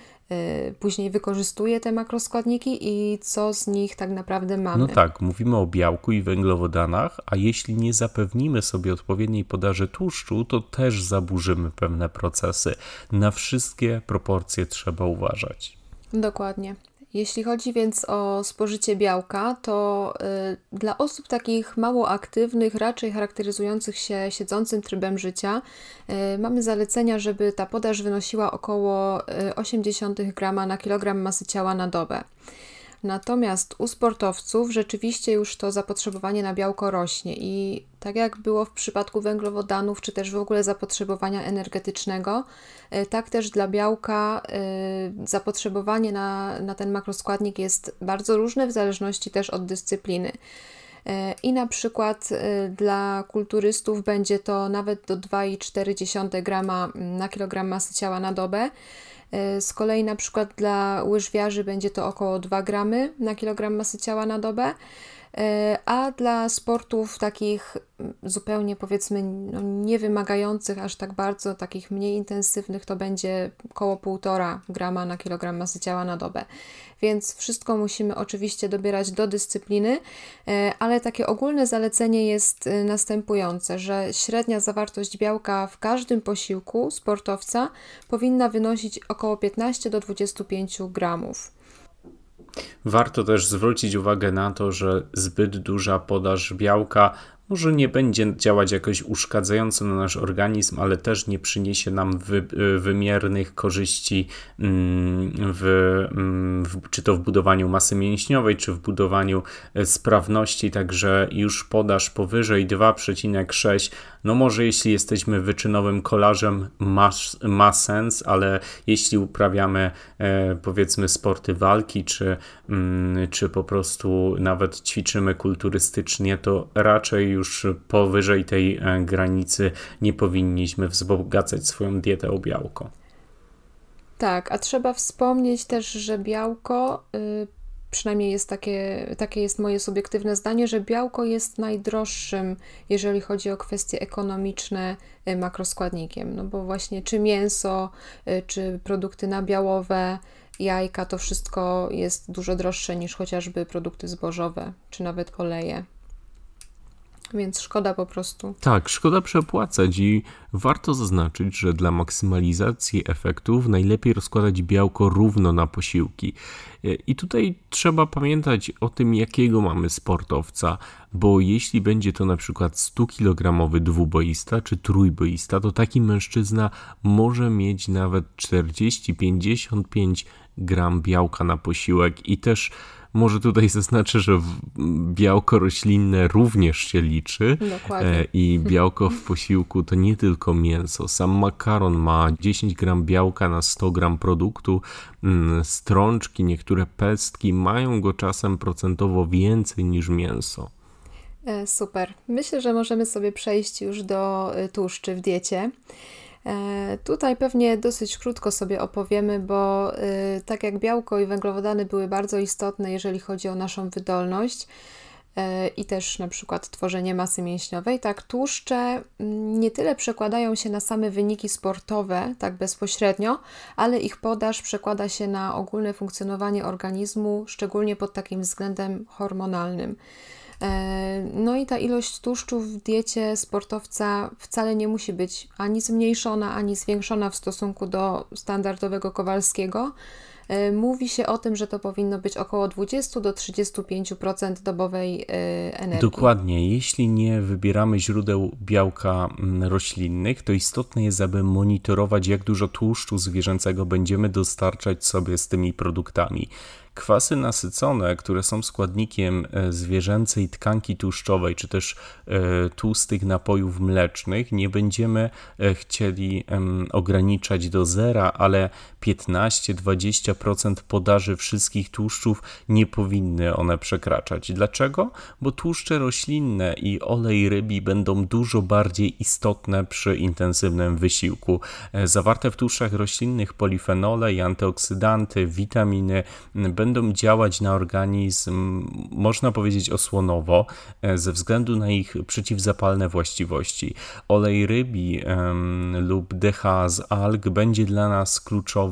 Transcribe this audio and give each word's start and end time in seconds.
później 0.79 1.09
wykorzystuje 1.09 1.79
te 1.79 1.91
makroskładniki 1.91 2.77
i 2.81 3.19
co 3.19 3.53
z 3.53 3.67
nich 3.67 3.95
tak 3.95 4.09
naprawdę 4.09 4.57
mamy. 4.57 4.77
No 4.77 4.87
tak, 4.87 5.21
mówimy 5.21 5.57
o 5.57 5.67
białku 5.67 6.11
i 6.11 6.21
węglowodanach, 6.21 7.19
a 7.25 7.35
jeśli 7.35 7.75
nie 7.75 7.93
zapewnimy 7.93 8.61
sobie 8.61 8.93
odpowiedniej 8.93 9.45
podaży 9.45 9.87
tłuszczu, 9.87 10.45
to 10.45 10.61
też 10.61 11.03
zaburzymy 11.03 11.71
pewne 11.71 12.09
procesy. 12.09 12.75
Na 13.11 13.31
wszystkie 13.31 14.01
proporcje 14.07 14.65
trzeba 14.65 15.05
uważać. 15.05 15.77
Dokładnie. 16.13 16.75
Jeśli 17.13 17.43
chodzi 17.43 17.74
więc 17.74 18.06
o 18.10 18.43
spożycie 18.43 18.95
białka, 18.95 19.56
to 19.62 20.13
y, 20.54 20.78
dla 20.78 20.97
osób 20.97 21.28
takich 21.28 21.78
mało 21.78 22.10
aktywnych, 22.10 22.76
raczej 22.76 23.12
charakteryzujących 23.12 23.97
się 23.97 24.28
siedzącym 24.30 24.82
trybem 24.82 25.17
życia, 25.17 25.62
y, 26.36 26.38
mamy 26.38 26.63
zalecenia, 26.63 27.19
żeby 27.19 27.54
ta 27.54 27.65
podaż 27.65 28.02
wynosiła 28.02 28.52
około 28.52 29.17
0,8 29.56 30.19
y, 30.19 30.34
g 30.34 30.52
na 30.52 30.78
kilogram 30.78 31.21
masy 31.21 31.45
ciała 31.45 31.76
na 31.76 31.88
dobę. 31.88 32.24
Natomiast 33.03 33.75
u 33.77 33.87
sportowców 33.87 34.71
rzeczywiście 34.71 35.31
już 35.31 35.55
to 35.57 35.71
zapotrzebowanie 35.71 36.43
na 36.43 36.53
białko 36.53 36.91
rośnie 36.91 37.35
i 37.37 37.85
tak 37.99 38.15
jak 38.15 38.37
było 38.37 38.65
w 38.65 38.71
przypadku 38.71 39.21
węglowodanów, 39.21 40.01
czy 40.01 40.11
też 40.11 40.31
w 40.31 40.37
ogóle 40.37 40.63
zapotrzebowania 40.63 41.43
energetycznego, 41.43 42.43
e, 42.91 43.05
tak 43.05 43.29
też 43.29 43.49
dla 43.49 43.67
białka 43.67 44.41
e, 44.49 45.27
zapotrzebowanie 45.27 46.11
na, 46.11 46.59
na 46.59 46.75
ten 46.75 46.91
makroskładnik 46.91 47.59
jest 47.59 47.95
bardzo 48.01 48.37
różne 48.37 48.67
w 48.67 48.71
zależności 48.71 49.31
też 49.31 49.49
od 49.49 49.65
dyscypliny. 49.65 50.31
E, 51.05 51.35
I 51.43 51.53
na 51.53 51.67
przykład 51.67 52.29
dla 52.77 53.23
kulturystów 53.27 54.03
będzie 54.03 54.39
to 54.39 54.69
nawet 54.69 55.05
do 55.05 55.17
2,4 55.17 56.43
grama 56.43 56.91
na 56.95 57.29
kilogram 57.29 57.67
masy 57.67 57.93
ciała 57.93 58.19
na 58.19 58.33
dobę. 58.33 58.69
Z 59.59 59.73
kolei 59.73 60.03
na 60.03 60.15
przykład 60.15 60.53
dla 60.55 61.03
łyżwiarzy 61.03 61.63
będzie 61.63 61.89
to 61.89 62.07
około 62.07 62.39
2 62.39 62.61
gramy 62.61 63.13
na 63.19 63.35
kilogram 63.35 63.75
masy 63.75 63.97
ciała 63.97 64.25
na 64.25 64.39
dobę. 64.39 64.73
E, 65.37 65.79
a 65.85 66.11
dla 66.11 66.49
sportów 66.49 67.19
takich 67.19 67.77
zupełnie 68.23 68.75
powiedzmy 68.75 69.23
no, 69.23 69.61
nie 69.61 69.99
wymagających 69.99 70.79
aż 70.79 70.95
tak 70.95 71.13
bardzo, 71.13 71.55
takich 71.55 71.91
mniej 71.91 72.15
intensywnych, 72.15 72.85
to 72.85 72.95
będzie 72.95 73.51
około 73.69 73.95
1,5 73.95 74.59
grama 74.69 75.05
na 75.05 75.17
kilogram 75.17 75.57
masy 75.57 75.79
ciała 75.79 76.05
na 76.05 76.17
dobę. 76.17 76.45
Więc 77.01 77.35
wszystko 77.35 77.77
musimy 77.77 78.15
oczywiście 78.15 78.69
dobierać 78.69 79.11
do 79.11 79.27
dyscypliny, 79.27 79.99
e, 80.47 80.73
ale 80.79 81.01
takie 81.01 81.27
ogólne 81.27 81.67
zalecenie 81.67 82.27
jest 82.27 82.67
e, 82.67 82.83
następujące, 82.83 83.79
że 83.79 84.07
średnia 84.11 84.59
zawartość 84.59 85.17
białka 85.17 85.67
w 85.67 85.77
każdym 85.77 86.21
posiłku 86.21 86.91
sportowca 86.91 87.69
powinna 88.07 88.49
wynosić 88.49 88.99
około 89.07 89.37
15 89.37 89.89
do 89.89 89.99
25 89.99 90.81
gramów. 90.81 91.61
Warto 92.85 93.23
też 93.23 93.47
zwrócić 93.47 93.95
uwagę 93.95 94.31
na 94.31 94.51
to, 94.51 94.71
że 94.71 95.03
zbyt 95.13 95.57
duża 95.57 95.99
podaż 95.99 96.53
białka 96.53 97.13
może 97.51 97.73
nie 97.73 97.89
będzie 97.89 98.33
działać 98.37 98.71
jakoś 98.71 99.03
uszkadzająco 99.03 99.85
na 99.85 99.95
nasz 99.95 100.17
organizm, 100.17 100.79
ale 100.79 100.97
też 100.97 101.27
nie 101.27 101.39
przyniesie 101.39 101.91
nam 101.91 102.17
wy, 102.17 102.47
wymiernych 102.79 103.55
korzyści 103.55 104.27
mm, 104.59 105.31
w, 105.35 105.63
mm, 106.11 106.65
w, 106.65 106.89
czy 106.89 107.03
to 107.03 107.15
w 107.15 107.19
budowaniu 107.19 107.69
masy 107.69 107.95
mięśniowej, 107.95 108.55
czy 108.57 108.73
w 108.73 108.79
budowaniu 108.79 109.43
e, 109.73 109.85
sprawności, 109.85 110.71
także 110.71 111.27
już 111.31 111.63
podaż 111.63 112.09
powyżej 112.09 112.67
2,6, 112.67 113.91
no 114.23 114.36
może 114.36 114.65
jeśli 114.65 114.91
jesteśmy 114.91 115.41
wyczynowym 115.41 116.01
kolarzem 116.01 116.69
ma, 116.79 117.10
ma 117.43 117.73
sens, 117.73 118.23
ale 118.27 118.60
jeśli 118.88 119.17
uprawiamy 119.17 119.91
e, 120.17 120.55
powiedzmy 120.55 121.10
sporty 121.10 121.53
walki, 121.53 122.03
czy, 122.03 122.38
mm, 122.69 123.27
czy 123.27 123.49
po 123.49 123.63
prostu 123.63 124.36
nawet 124.39 124.81
ćwiczymy 124.81 125.36
kulturystycznie, 125.36 126.38
to 126.38 126.67
raczej 126.75 127.29
już 127.29 127.67
powyżej 127.88 128.45
tej 128.45 128.77
e, 128.77 129.01
granicy 129.05 129.71
nie 130.01 130.13
powinniśmy 130.13 130.88
wzbogacać 130.88 131.67
swoją 131.67 132.01
dietę 132.01 132.31
o 132.31 132.39
białko. 132.39 132.89
Tak, 134.17 134.51
a 134.51 134.57
trzeba 134.57 134.93
wspomnieć 134.93 135.65
też, 135.65 135.91
że 135.91 136.17
białko, 136.17 137.03
y, 137.15 137.47
przynajmniej 137.91 138.32
jest 138.32 138.49
takie, 138.49 139.08
takie 139.17 139.41
jest 139.41 139.60
moje 139.60 139.80
subiektywne 139.80 140.36
zdanie, 140.36 140.67
że 140.67 140.82
białko 140.82 141.23
jest 141.23 141.58
najdroższym, 141.58 142.58
jeżeli 142.89 143.21
chodzi 143.21 143.51
o 143.51 143.58
kwestie 143.58 144.01
ekonomiczne, 144.01 144.95
y, 145.30 145.38
makroskładnikiem. 145.38 146.36
No 146.36 146.43
bo 146.43 146.63
właśnie 146.63 147.01
czy 147.01 147.19
mięso, 147.19 147.89
y, 148.27 148.43
czy 148.47 148.80
produkty 148.84 149.27
nabiałowe, 149.27 150.17
jajka, 150.60 151.06
to 151.06 151.17
wszystko 151.17 151.89
jest 151.91 152.32
dużo 152.32 152.56
droższe 152.56 152.95
niż 152.95 153.15
chociażby 153.15 153.65
produkty 153.65 154.08
zbożowe, 154.08 154.73
czy 154.89 155.04
nawet 155.04 155.39
oleje 155.39 155.84
więc 157.33 157.61
szkoda 157.61 157.93
po 157.93 158.05
prostu. 158.05 158.55
Tak, 158.59 158.89
szkoda 158.89 159.21
przepłacać 159.21 159.99
i 159.99 160.23
warto 160.53 160.93
zaznaczyć, 160.93 161.57
że 161.57 161.73
dla 161.73 161.91
maksymalizacji 161.91 163.03
efektów 163.07 163.67
najlepiej 163.67 164.13
rozkładać 164.13 164.61
białko 164.61 165.09
równo 165.09 165.53
na 165.53 165.67
posiłki. 165.67 166.33
I 167.07 167.15
tutaj 167.15 167.55
trzeba 167.69 168.05
pamiętać 168.05 168.71
o 168.81 168.89
tym, 168.89 169.15
jakiego 169.15 169.61
mamy 169.61 169.89
sportowca, 169.89 170.77
bo 171.13 171.39
jeśli 171.39 171.81
będzie 171.81 172.13
to 172.13 172.25
na 172.25 172.37
przykład 172.37 172.73
100-kilogramowy 172.73 173.79
dwuboista 173.79 174.61
czy 174.61 174.77
trójboista, 174.77 175.59
to 175.59 175.71
taki 175.71 176.01
mężczyzna 176.01 176.69
może 177.03 177.49
mieć 177.49 177.87
nawet 177.87 178.25
40-55 178.35 180.25
gram 180.57 181.01
białka 181.01 181.43
na 181.43 181.57
posiłek 181.57 182.29
i 182.29 182.37
też 182.37 182.71
może 183.13 183.39
tutaj 183.39 183.69
zaznaczę, 183.80 184.19
że 184.19 184.41
białko 185.13 185.60
roślinne 185.60 186.28
również 186.28 186.78
się 186.78 187.02
liczy 187.02 187.58
Dokładnie. 187.82 188.10
E, 188.10 188.26
i 188.34 188.60
białko 188.60 189.10
w 189.10 189.21
posiłku 189.21 189.84
to 189.84 189.95
nie 189.95 190.17
tylko 190.17 190.54
mięso. 190.54 191.08
Sam 191.08 191.32
makaron 191.32 191.97
ma 191.97 192.28
10 192.39 192.74
gram 192.74 193.04
białka 193.04 193.50
na 193.50 193.62
100 193.62 193.91
gram 193.91 194.17
produktu. 194.17 194.82
Mm, 195.24 195.65
strączki, 195.65 196.43
niektóre 196.43 196.86
pestki 196.86 197.54
mają 197.54 198.02
go 198.02 198.13
czasem 198.13 198.58
procentowo 198.58 199.28
więcej 199.28 199.86
niż 199.86 200.10
mięso. 200.10 200.69
E, 201.45 201.67
super. 201.67 202.13
Myślę, 202.28 202.62
że 202.62 202.74
możemy 202.74 203.06
sobie 203.06 203.32
przejść 203.32 203.82
już 203.82 204.04
do 204.04 204.52
e, 204.56 204.69
tłuszczy 204.69 205.15
w 205.15 205.21
diecie. 205.21 205.71
E, 206.45 206.97
tutaj 207.04 207.36
pewnie 207.36 207.77
dosyć 207.77 208.17
krótko 208.17 208.51
sobie 208.51 208.82
opowiemy, 208.82 209.39
bo 209.39 209.93
e, 209.97 210.41
tak 210.45 210.63
jak 210.63 210.80
białko 210.80 211.19
i 211.19 211.25
węglowodany 211.25 211.86
były 211.86 212.08
bardzo 212.08 212.38
istotne, 212.38 212.91
jeżeli 212.91 213.19
chodzi 213.19 213.47
o 213.47 213.56
naszą 213.56 213.89
wydolność 213.89 214.67
e, 215.36 215.67
i 215.67 215.86
też 215.86 216.19
na 216.19 216.27
przykład 216.27 216.69
tworzenie 216.69 217.15
masy 217.15 217.41
mięśniowej, 217.41 217.99
tak 217.99 218.21
tłuszcze 218.23 219.04
mm, 219.19 219.60
nie 219.60 219.71
tyle 219.71 219.95
przekładają 219.95 220.56
się 220.56 220.69
na 220.69 220.80
same 220.80 221.10
wyniki 221.10 221.49
sportowe, 221.49 222.36
tak 222.39 222.54
bezpośrednio, 222.54 223.39
ale 223.75 223.99
ich 223.99 224.17
podaż 224.17 224.62
przekłada 224.62 225.10
się 225.10 225.27
na 225.27 225.56
ogólne 225.56 225.93
funkcjonowanie 225.93 226.65
organizmu, 226.65 227.43
szczególnie 227.47 227.95
pod 227.95 228.13
takim 228.13 228.41
względem 228.41 229.06
hormonalnym. 229.10 229.95
E, 230.62 231.24
no 231.34 231.56
i 231.56 231.65
ta 231.65 231.78
ilość 231.78 232.19
tłuszczu 232.19 232.60
w 232.60 232.78
diecie 232.78 233.38
sportowca 233.38 234.30
wcale 234.38 234.76
nie 234.76 234.88
musi 234.88 235.13
być 235.13 235.47
ani 235.58 235.82
zmniejszona, 235.82 236.54
ani 236.54 236.76
zwiększona 236.76 237.30
w 237.30 237.36
stosunku 237.36 237.88
do 237.88 238.28
standardowego 238.36 239.12
kowalskiego. 239.12 239.91
E, 240.52 240.71
mówi 240.71 241.10
się 241.10 241.26
o 241.26 241.38
tym, 241.38 241.56
że 241.56 241.67
to 241.67 241.80
powinno 241.80 242.19
być 242.19 242.38
około 242.38 242.67
20 242.67 243.19
do 243.19 243.32
35% 243.32 244.62
dobowej 244.62 245.21
e, 245.21 245.26
energii. 245.80 246.10
Dokładnie. 246.10 246.74
Jeśli 246.74 247.08
nie 247.08 247.41
wybieramy 247.41 248.00
źródeł 248.00 248.52
białka 248.62 249.30
mm, 249.39 249.63
roślinnych, 249.63 250.41
to 250.41 250.54
istotne 250.54 251.04
jest, 251.04 251.21
aby 251.21 251.43
monitorować, 251.43 252.28
jak 252.28 252.43
dużo 252.43 252.67
tłuszczu 252.67 253.17
zwierzęcego 253.17 253.86
będziemy 253.86 254.30
dostarczać 254.30 255.06
sobie 255.06 255.38
z 255.38 255.47
tymi 255.47 255.74
produktami. 255.74 256.50
Kwasy 256.93 257.36
nasycone, 257.36 258.15
które 258.15 258.43
są 258.43 258.63
składnikiem 258.63 259.47
e, 259.51 259.73
zwierzęcej 259.73 260.49
tkanki 260.49 260.97
tłuszczowej, 260.97 261.56
czy 261.56 261.67
też 261.67 261.95
e, 262.27 262.69
tłustych 262.69 263.23
napojów 263.23 263.80
mlecznych, 263.80 264.51
nie 264.51 264.69
będziemy 264.69 265.30
e, 265.60 265.75
chcieli 265.75 266.45
ograniczać 266.91 267.69
do 267.69 267.86
zera, 267.86 268.32
ale 268.34 268.69
15-20% 269.01 270.75
podaży 270.87 271.35
wszystkich 271.35 271.89
tłuszczów 271.89 272.43
nie 272.69 272.85
powinny 272.85 273.55
one 273.55 273.77
przekraczać. 273.77 274.51
Dlaczego? 274.51 275.11
Bo 275.41 275.51
tłuszcze 275.51 275.99
roślinne 275.99 276.73
i 276.73 277.01
olej 277.01 277.49
rybi 277.49 277.81
będą 277.81 278.25
dużo 278.25 278.61
bardziej 278.61 279.21
istotne 279.21 279.85
przy 279.85 280.15
intensywnym 280.15 280.97
wysiłku. 280.97 281.59
Zawarte 282.03 282.51
w 282.51 282.55
tłuszczach 282.55 282.93
roślinnych 282.93 283.53
polifenole 283.53 284.33
i 284.33 284.41
antyoksydanty, 284.41 285.47
witaminy 285.47 286.23
będą 286.55 287.13
działać 287.13 287.61
na 287.61 287.73
organizm, 287.73 288.87
można 289.11 289.51
powiedzieć, 289.51 289.89
osłonowo, 289.89 290.65
e, 291.01 291.17
ze 291.17 291.31
względu 291.31 291.75
na 291.75 291.89
ich 291.89 292.15
przeciwzapalne 292.27 293.09
właściwości. 293.09 293.95
Olej 294.27 294.67
rybi 294.67 295.21
lub 296.01 296.33
DHA 296.33 296.89
z 296.89 297.11
alg 297.11 297.49
będzie 297.49 297.85
dla 297.85 298.09
nas 298.09 298.41
kluczowy, 298.41 298.90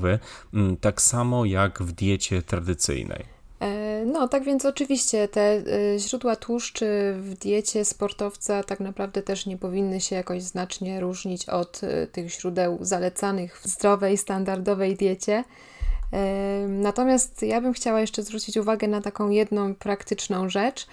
tak 0.81 1.01
samo 1.01 1.45
jak 1.45 1.81
w 1.81 1.91
diecie 1.91 2.41
tradycyjnej. 2.41 3.25
E, 3.59 4.05
no, 4.05 4.27
tak 4.27 4.43
więc 4.43 4.65
oczywiście 4.65 5.27
te 5.27 5.41
e, 5.41 5.63
źródła 5.99 6.35
tłuszczy 6.35 7.13
w 7.17 7.33
diecie 7.33 7.85
sportowca 7.85 8.63
tak 8.63 8.79
naprawdę 8.79 9.21
też 9.21 9.45
nie 9.45 9.57
powinny 9.57 10.01
się 10.01 10.15
jakoś 10.15 10.43
znacznie 10.43 10.99
różnić 10.99 11.49
od 11.49 11.81
tych 12.11 12.29
źródeł 12.29 12.77
zalecanych 12.81 13.59
w 13.59 13.67
zdrowej, 13.67 14.17
standardowej 14.17 14.95
diecie. 14.95 15.43
Natomiast 16.67 17.41
ja 17.41 17.61
bym 17.61 17.73
chciała 17.73 18.01
jeszcze 18.01 18.23
zwrócić 18.23 18.57
uwagę 18.57 18.87
na 18.87 19.01
taką 19.01 19.29
jedną 19.29 19.75
praktyczną 19.75 20.49
rzecz. 20.49 20.87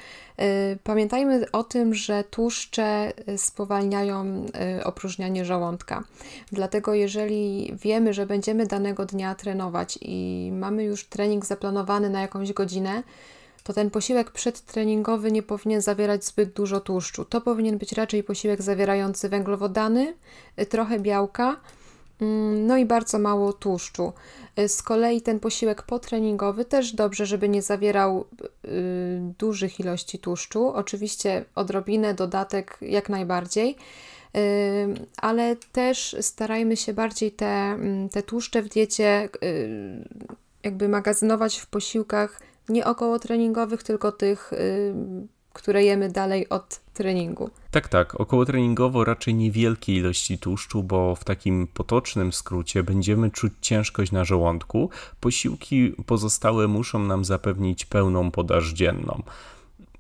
Pamiętajmy 0.85 1.51
o 1.51 1.65
tym, 1.65 1.95
że 1.95 2.25
tłuszcze 2.25 3.13
y, 3.29 3.39
spowalniają 3.39 4.47
y, 4.81 4.85
opróżnianie 4.85 5.45
żołądka. 5.45 6.05
Dlatego, 6.53 6.95
jeżeli 6.95 7.73
wiemy, 7.83 8.15
że 8.15 8.27
będziemy 8.27 8.67
danego 8.67 9.07
dnia 9.07 9.35
trenować 9.35 9.99
i 10.03 10.51
mamy 10.53 10.85
już 10.85 11.05
trening 11.05 11.47
zaplanowany 11.47 12.11
na 12.11 12.21
jakąś 12.21 12.53
godzinę, 12.53 13.03
to 13.65 13.73
ten 13.73 13.91
posiłek 13.91 14.31
przedtreningowy 14.31 15.33
nie 15.33 15.43
powinien 15.43 15.81
zawierać 15.81 16.25
zbyt 16.25 16.53
dużo 16.53 16.81
tłuszczu. 16.81 17.25
To 17.25 17.41
powinien 17.41 17.79
być 17.79 17.93
raczej 17.93 18.23
posiłek 18.23 18.63
zawierający 18.63 19.29
węglowodany, 19.29 20.15
y, 20.61 20.67
trochę 20.67 21.01
białka 21.01 21.57
no 22.67 22.77
i 22.77 22.85
bardzo 22.85 23.19
mało 23.19 23.53
tłuszczu. 23.53 24.13
Y, 24.59 24.69
z 24.69 24.83
kolei 24.83 25.23
ten 25.23 25.41
posiłek 25.41 25.83
potreningowy 25.83 26.65
też 26.65 26.93
dobrze, 26.93 27.27
żeby 27.27 27.49
nie 27.49 27.63
zawierał 27.63 28.25
y, 28.65 29.21
dużych 29.39 29.81
ilości 29.81 30.19
tłuszczu. 30.19 30.69
Oczywiście 30.69 31.45
odrobinę, 31.55 32.15
dodatek 32.15 32.79
jak 32.81 33.09
najbardziej, 33.09 33.77
y, 34.37 34.41
ale 35.17 35.57
też 35.57 36.17
starajmy 36.21 36.77
się 36.77 36.95
bardziej 36.95 37.33
te, 37.33 37.47
mm, 37.47 38.09
te 38.09 38.23
tłuszcze 38.23 38.63
w 38.63 38.69
diecie 38.69 39.29
y, 39.43 40.09
jakby 40.63 40.89
magazynować 40.89 41.59
w 41.59 41.67
posiłkach 41.67 42.41
nie 42.69 42.85
około 42.85 43.19
treningowych, 43.19 43.83
tylko 43.83 44.13
tych 44.13 44.53
y, 44.53 44.95
które 45.53 45.85
jemy 45.85 46.09
dalej 46.09 46.49
od 46.49 46.81
treningu. 46.97 47.51
Tak, 47.71 47.89
tak. 47.89 48.21
Około 48.21 48.45
treningowo 48.45 49.05
raczej 49.05 49.35
niewielkie 49.35 49.95
ilości 49.95 50.39
tłuszczu, 50.39 50.83
bo 50.83 51.15
w 51.15 51.25
takim 51.25 51.67
potocznym 51.75 52.33
skrócie 52.33 52.83
będziemy 52.83 53.31
czuć 53.31 53.53
ciężkość 53.61 54.13
na 54.13 54.25
żołądku. 54.25 54.91
Posiłki 55.21 55.93
pozostałe 56.07 56.69
muszą 56.69 56.99
nam 56.99 57.25
zapewnić 57.25 57.85
pełną 57.85 58.31
podaż 58.31 58.73
dzienną. 58.73 59.23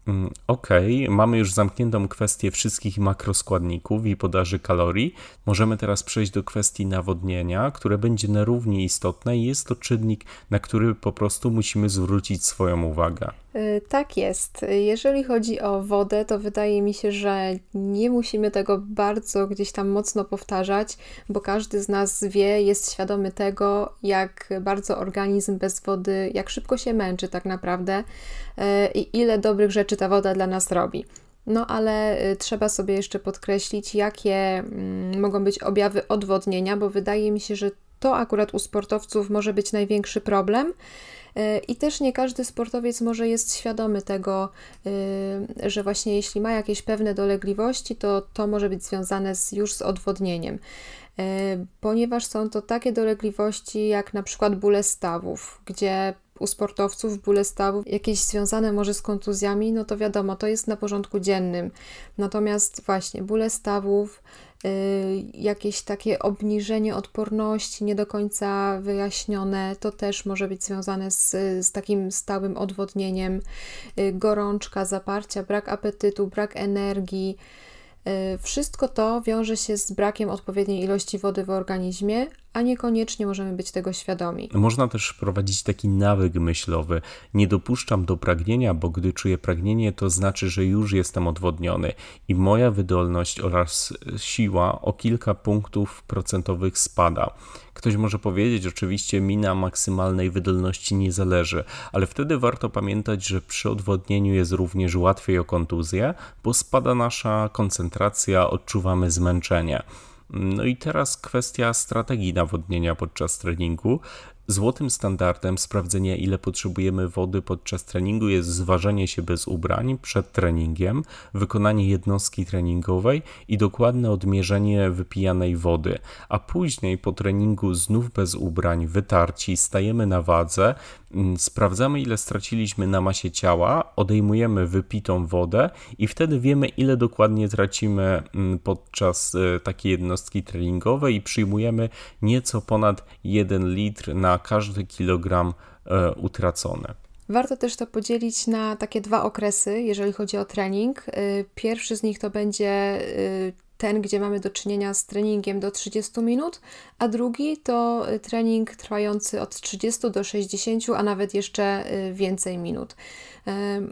Mm, 0.07 0.31
ok, 0.47 0.69
mamy 1.09 1.39
już 1.39 1.53
zamkniętą 1.53 2.09
kwestię 2.09 2.51
wszystkich 2.51 2.99
makroskładników 2.99 4.07
i 4.07 4.17
podaży 4.17 4.59
kalorii. 4.59 5.15
Możemy 5.47 5.77
teraz 5.77 6.03
przejść 6.03 6.33
do 6.33 6.43
kwestii 6.43 6.87
nawodnienia, 6.87 7.71
które 7.71 7.99
będzie 7.99 8.29
na 8.29 8.45
równie 8.45 8.85
istotne 8.85 9.39
i 9.39 9.45
jest 9.45 9.67
to 9.67 9.77
czynnik, 9.77 10.25
na 10.51 10.59
który 10.59 10.95
po 10.95 11.13
prostu 11.13 11.51
musimy 11.51 11.89
zwrócić 11.89 12.45
swoją 12.45 12.83
uwagę. 12.83 13.31
Y, 13.57 13.81
tak 13.89 14.17
jest. 14.17 14.67
Jeżeli 14.69 15.25
chodzi 15.25 15.61
o 15.61 15.83
wodę, 15.83 16.25
to 16.25 16.39
wydaje 16.39 16.83
mi 16.83 16.95
się, 16.95 17.13
że 17.13 17.53
nie 17.75 18.11
musimy 18.11 18.51
tego 18.51 18.79
bardzo 18.79 19.47
gdzieś 19.47 19.73
tam 19.73 19.89
mocno 19.89 20.25
powtarzać, 20.25 20.97
bo 21.29 21.41
każdy 21.41 21.83
z 21.83 21.89
nas 21.89 22.25
wie, 22.25 22.63
jest 22.63 22.93
świadomy 22.93 23.33
tego, 23.33 23.93
jak 24.03 24.49
bardzo 24.61 24.99
organizm 24.99 25.59
bez 25.59 25.81
wody, 25.81 26.31
jak 26.35 26.51
szybko 26.51 26.77
się 26.77 26.95
męczy 26.95 27.29
tak 27.29 27.45
naprawdę 27.45 27.99
y, 27.99 28.63
i 28.95 29.19
ile 29.19 29.39
dobrych 29.39 29.71
rzeczy 29.71 29.97
ta 29.97 30.09
woda 30.09 30.35
dla 30.35 30.47
nas 30.47 30.73
robi. 30.73 31.05
No 31.47 31.67
ale 31.67 32.25
y, 32.33 32.37
trzeba 32.37 32.69
sobie 32.69 32.95
jeszcze 32.95 33.19
podkreślić, 33.19 33.95
jakie 33.95 34.35
mm, 34.35 35.21
mogą 35.21 35.45
być 35.45 35.59
objawy 35.59 36.09
odwodnienia, 36.09 36.77
bo 36.77 36.91
wydaje 36.91 37.31
mi 37.33 37.41
się, 37.41 37.57
że 37.57 37.71
to 38.01 38.17
akurat 38.17 38.55
u 38.55 38.59
sportowców 38.59 39.31
może 39.31 39.55
być 39.55 39.73
największy 39.73 40.21
problem. 40.21 40.73
Y, 41.39 41.59
I 41.59 41.77
też 41.77 42.01
nie 42.01 42.13
każdy 42.13 42.45
sportowiec 42.45 43.01
może 43.01 43.29
jest 43.29 43.57
świadomy 43.57 44.03
tego, 44.03 44.49
y, 44.87 45.71
że 45.71 45.83
właśnie 45.83 46.17
jeśli 46.17 46.41
ma 46.41 46.53
jakieś 46.53 46.83
pewne 46.83 47.15
dolegliwości, 47.15 47.97
to 47.97 48.23
to 48.33 48.47
może 48.47 48.69
być 48.69 48.85
związane 48.85 49.35
z, 49.35 49.53
już 49.53 49.73
z 49.73 49.83
odwodnieniem. 49.83 50.59
Ponieważ 51.81 52.27
są 52.27 52.51
to 52.51 52.63
takie 52.63 52.93
dolegliwości 52.93 53.89
jak 53.89 54.15
na 54.15 54.23
przykład 54.23 54.55
bóle 54.55 54.83
stawów, 54.83 55.61
gdzie 55.67 56.15
u 56.39 56.47
sportowców 56.47 57.23
bóle 57.23 57.45
stawów, 57.45 57.87
jakieś 57.87 58.19
związane 58.19 58.73
może 58.73 58.95
z 58.95 59.03
kontuzjami, 59.03 59.73
no 59.73 59.85
to 59.85 59.97
wiadomo, 59.97 60.37
to 60.37 60.47
jest 60.47 60.67
na 60.67 60.77
porządku 60.77 61.21
dziennym. 61.21 61.71
Natomiast 62.19 62.83
właśnie 62.87 63.23
bóle 63.23 63.51
stawów, 63.51 64.23
jakieś 65.35 65.83
takie 65.83 66.19
obniżenie 66.19 66.97
odporności 66.97 67.85
nie 67.85 67.95
do 67.95 68.07
końca 68.07 68.81
wyjaśnione, 68.81 69.77
to 69.81 69.93
też 69.93 70.27
może 70.27 70.49
być 70.49 70.65
związane 70.65 71.11
z, 71.11 71.31
z 71.67 71.73
takim 71.73 72.13
stałym 72.13 72.57
odwodnieniem, 72.57 73.41
yy, 73.97 74.13
gorączka, 74.13 74.85
zaparcia, 74.85 75.43
brak 75.43 75.69
apetytu, 75.69 76.27
brak 76.27 76.57
energii. 76.57 77.37
Y, 78.09 78.39
wszystko 78.39 78.89
to 78.89 79.23
wiąże 79.23 79.57
się 79.57 79.77
z 79.77 79.93
brakiem 79.93 80.31
odpowiedniej 80.31 80.85
ilości 80.85 81.19
wody 81.19 81.45
w 81.45 81.51
organizmie, 81.51 82.27
a 82.53 82.63
niekoniecznie 82.63 83.27
możemy 83.27 83.53
być 83.53 83.71
tego 83.71 83.93
świadomi. 83.93 84.51
Można 84.55 84.89
też 84.89 85.09
wprowadzić 85.09 85.63
taki 85.63 85.89
nawyk 85.89 86.35
myślowy. 86.35 87.03
Nie 87.35 87.47
dopuszczam 87.47 88.05
do 88.05 88.17
pragnienia, 88.17 88.75
bo 88.75 88.91
gdy 88.91 89.13
czuję 89.13 89.39
pragnienie, 89.39 89.93
to 89.93 90.11
znaczy, 90.11 90.51
że 90.51 90.65
już 90.65 90.93
jestem 90.93 91.27
odwodniony 91.29 91.93
i 92.29 92.35
moja 92.35 92.71
wydolność 92.71 93.41
oraz 93.41 93.93
siła 94.17 94.81
o 94.81 94.93
kilka 94.93 95.35
punktów 95.35 96.03
procentowych 96.03 96.79
spada. 96.79 97.35
Ktoś 97.77 97.97
może 97.97 98.19
powiedzieć, 98.19 98.67
oczywiście 98.67 99.21
mina 99.21 99.55
maksymalnej 99.55 100.31
wydolności 100.31 100.95
nie 100.95 101.13
zależy, 101.13 101.65
ale 101.93 102.07
wtedy 102.07 102.39
warto 102.39 102.71
pamiętać, 102.71 103.27
że 103.27 103.41
przy 103.41 103.71
odwodnieniu 103.71 104.35
jest 104.35 104.53
również 104.53 104.95
łatwiej 104.97 105.39
o 105.39 105.45
kontuzję, 105.45 106.15
bo 106.45 106.55
spada 106.55 106.95
nasza 106.95 107.51
koncentracja, 107.53 108.51
odczuwamy 108.51 109.11
zmęczenie. 109.11 109.83
No 110.31 110.65
i 110.65 110.77
teraz 110.77 111.17
kwestia 111.17 111.75
strategii 111.75 112.35
nawodnienia 112.35 112.95
podczas 112.95 113.39
treningu. 113.39 114.01
Złotym 114.49 114.91
standardem 114.91 115.59
sprawdzenia, 115.59 116.17
ile 116.17 116.39
potrzebujemy 116.39 117.09
wody 117.09 117.43
podczas 117.43 117.85
treningu, 117.85 118.29
jest 118.29 118.49
zważenie 118.49 119.09
się 119.09 119.23
bez 119.23 119.49
ubrań 119.49 119.99
przed 120.03 120.33
treningiem, 120.33 121.03
wykonanie 121.35 121.89
jednostki 121.89 122.47
treningowej 122.47 123.23
i 123.49 123.59
dokładne 123.59 124.11
odmierzenie 124.11 124.91
wypijanej 124.91 125.57
wody. 125.57 125.99
A 126.29 126.39
później 126.39 126.99
po 126.99 127.13
treningu 127.13 127.75
znów 127.75 128.11
bez 128.11 128.35
ubrań, 128.35 128.87
wytarci, 128.87 129.57
stajemy 129.57 130.07
na 130.07 130.23
wadze, 130.23 130.75
sprawdzamy, 131.39 132.01
ile 132.01 132.17
straciliśmy 132.17 132.87
na 132.87 133.01
masie 133.01 133.31
ciała, 133.31 133.93
odejmujemy 133.97 134.67
wypitą 134.67 135.27
wodę 135.27 135.71
i 135.99 136.07
wtedy 136.07 136.41
wiemy, 136.41 136.69
ile 136.69 136.97
dokładnie 136.97 137.49
tracimy 137.49 138.23
mm, 138.35 138.59
podczas 138.59 139.35
e, 139.35 139.61
takiej 139.61 139.93
jednostki 139.93 140.43
treningowej 140.43 141.15
i 141.15 141.21
przyjmujemy 141.21 141.89
nieco 142.23 142.61
ponad 142.61 143.05
1 143.25 143.75
litr 143.75 144.15
na 144.15 144.39
każdy 144.39 144.85
kilogram 144.85 145.55
e, 145.87 146.13
utracony. 146.13 146.95
Warto 147.29 147.57
też 147.57 147.77
to 147.77 147.87
podzielić 147.87 148.47
na 148.47 148.77
takie 148.77 149.01
dwa 149.01 149.23
okresy, 149.23 149.83
jeżeli 149.83 150.13
chodzi 150.13 150.37
o 150.37 150.45
trening. 150.45 151.07
E, 151.09 151.13
pierwszy 151.55 151.97
z 151.97 152.03
nich 152.03 152.19
to 152.19 152.31
będzie 152.31 153.01
ten, 153.79 154.03
gdzie 154.03 154.21
mamy 154.21 154.41
do 154.41 154.51
czynienia 154.51 154.95
z 154.95 155.07
treningiem 155.07 155.61
do 155.61 155.71
30 155.71 156.21
minut, 156.21 156.61
a 156.99 157.09
drugi 157.09 157.57
to 157.57 158.07
trening 158.23 158.77
trwający 158.77 159.41
od 159.41 159.61
30 159.61 160.11
do 160.11 160.25
60, 160.25 160.85
a 160.97 161.03
nawet 161.03 161.35
jeszcze 161.35 161.85
więcej 162.13 162.59
minut. 162.59 162.97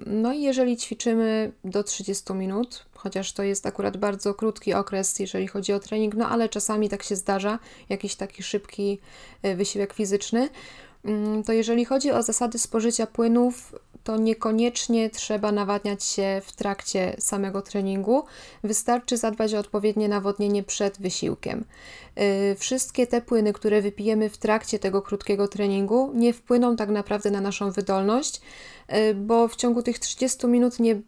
No 0.07 0.33
i 0.33 0.43
jeżeli 0.43 0.77
ćwiczymy 0.77 1.53
do 1.65 1.83
30 1.83 2.33
minut, 2.33 2.87
chociaż 2.95 3.33
to 3.33 3.43
jest 3.43 3.67
akurat 3.67 3.97
bardzo 3.97 4.35
krótki 4.35 4.75
okres, 4.75 5.19
jeżeli 5.19 5.47
chodzi 5.47 5.73
o 5.73 5.81
trening, 5.81 6.15
no 6.15 6.29
ale 6.29 6.49
czasami 6.49 6.89
tak 6.89 7.03
się 7.03 7.17
zdarza, 7.17 7.59
jakiś 7.89 8.15
taki 8.15 8.43
szybki 8.43 8.99
wysiłek 9.57 9.93
fizyczny, 9.93 10.49
mm, 11.05 11.43
to 11.43 11.53
jeżeli 11.53 11.85
chodzi 11.85 12.11
o 12.11 12.23
zasady 12.23 12.59
spożycia 12.59 13.07
płynów, 13.07 13.75
to 14.05 14.17
niekoniecznie 14.17 15.11
trzeba 15.11 15.53
nawadniać 15.53 16.05
się 16.05 16.43
w 16.45 16.53
trakcie 16.53 17.17
samego 17.19 17.63
treningu. 17.63 18.25
Wystarczy 18.65 19.17
zadbać 19.17 19.55
o 19.55 19.59
odpowiednie 19.59 20.09
nawodnienie 20.09 20.63
przed 20.63 21.01
wysiłkiem. 21.01 21.65
E, 22.15 22.55
wszystkie 22.55 23.07
te 23.07 23.21
płyny, 23.21 23.53
które 23.53 23.83
wypijemy 23.83 24.31
w 24.31 24.39
trakcie 24.39 24.79
tego 24.79 25.03
krótkiego 25.03 25.49
treningu, 25.49 26.11
nie 26.15 26.33
wpłyną 26.33 26.77
tak 26.77 26.89
naprawdę 26.89 27.31
na 27.31 27.41
naszą 27.41 27.71
wydolność, 27.71 28.41
e, 28.89 29.15
bo 29.15 29.49
w 29.49 29.57
ciągu 29.57 29.83
tych 29.83 29.99
30 29.99 30.47
minut 30.47 30.81
nie 30.81 31.01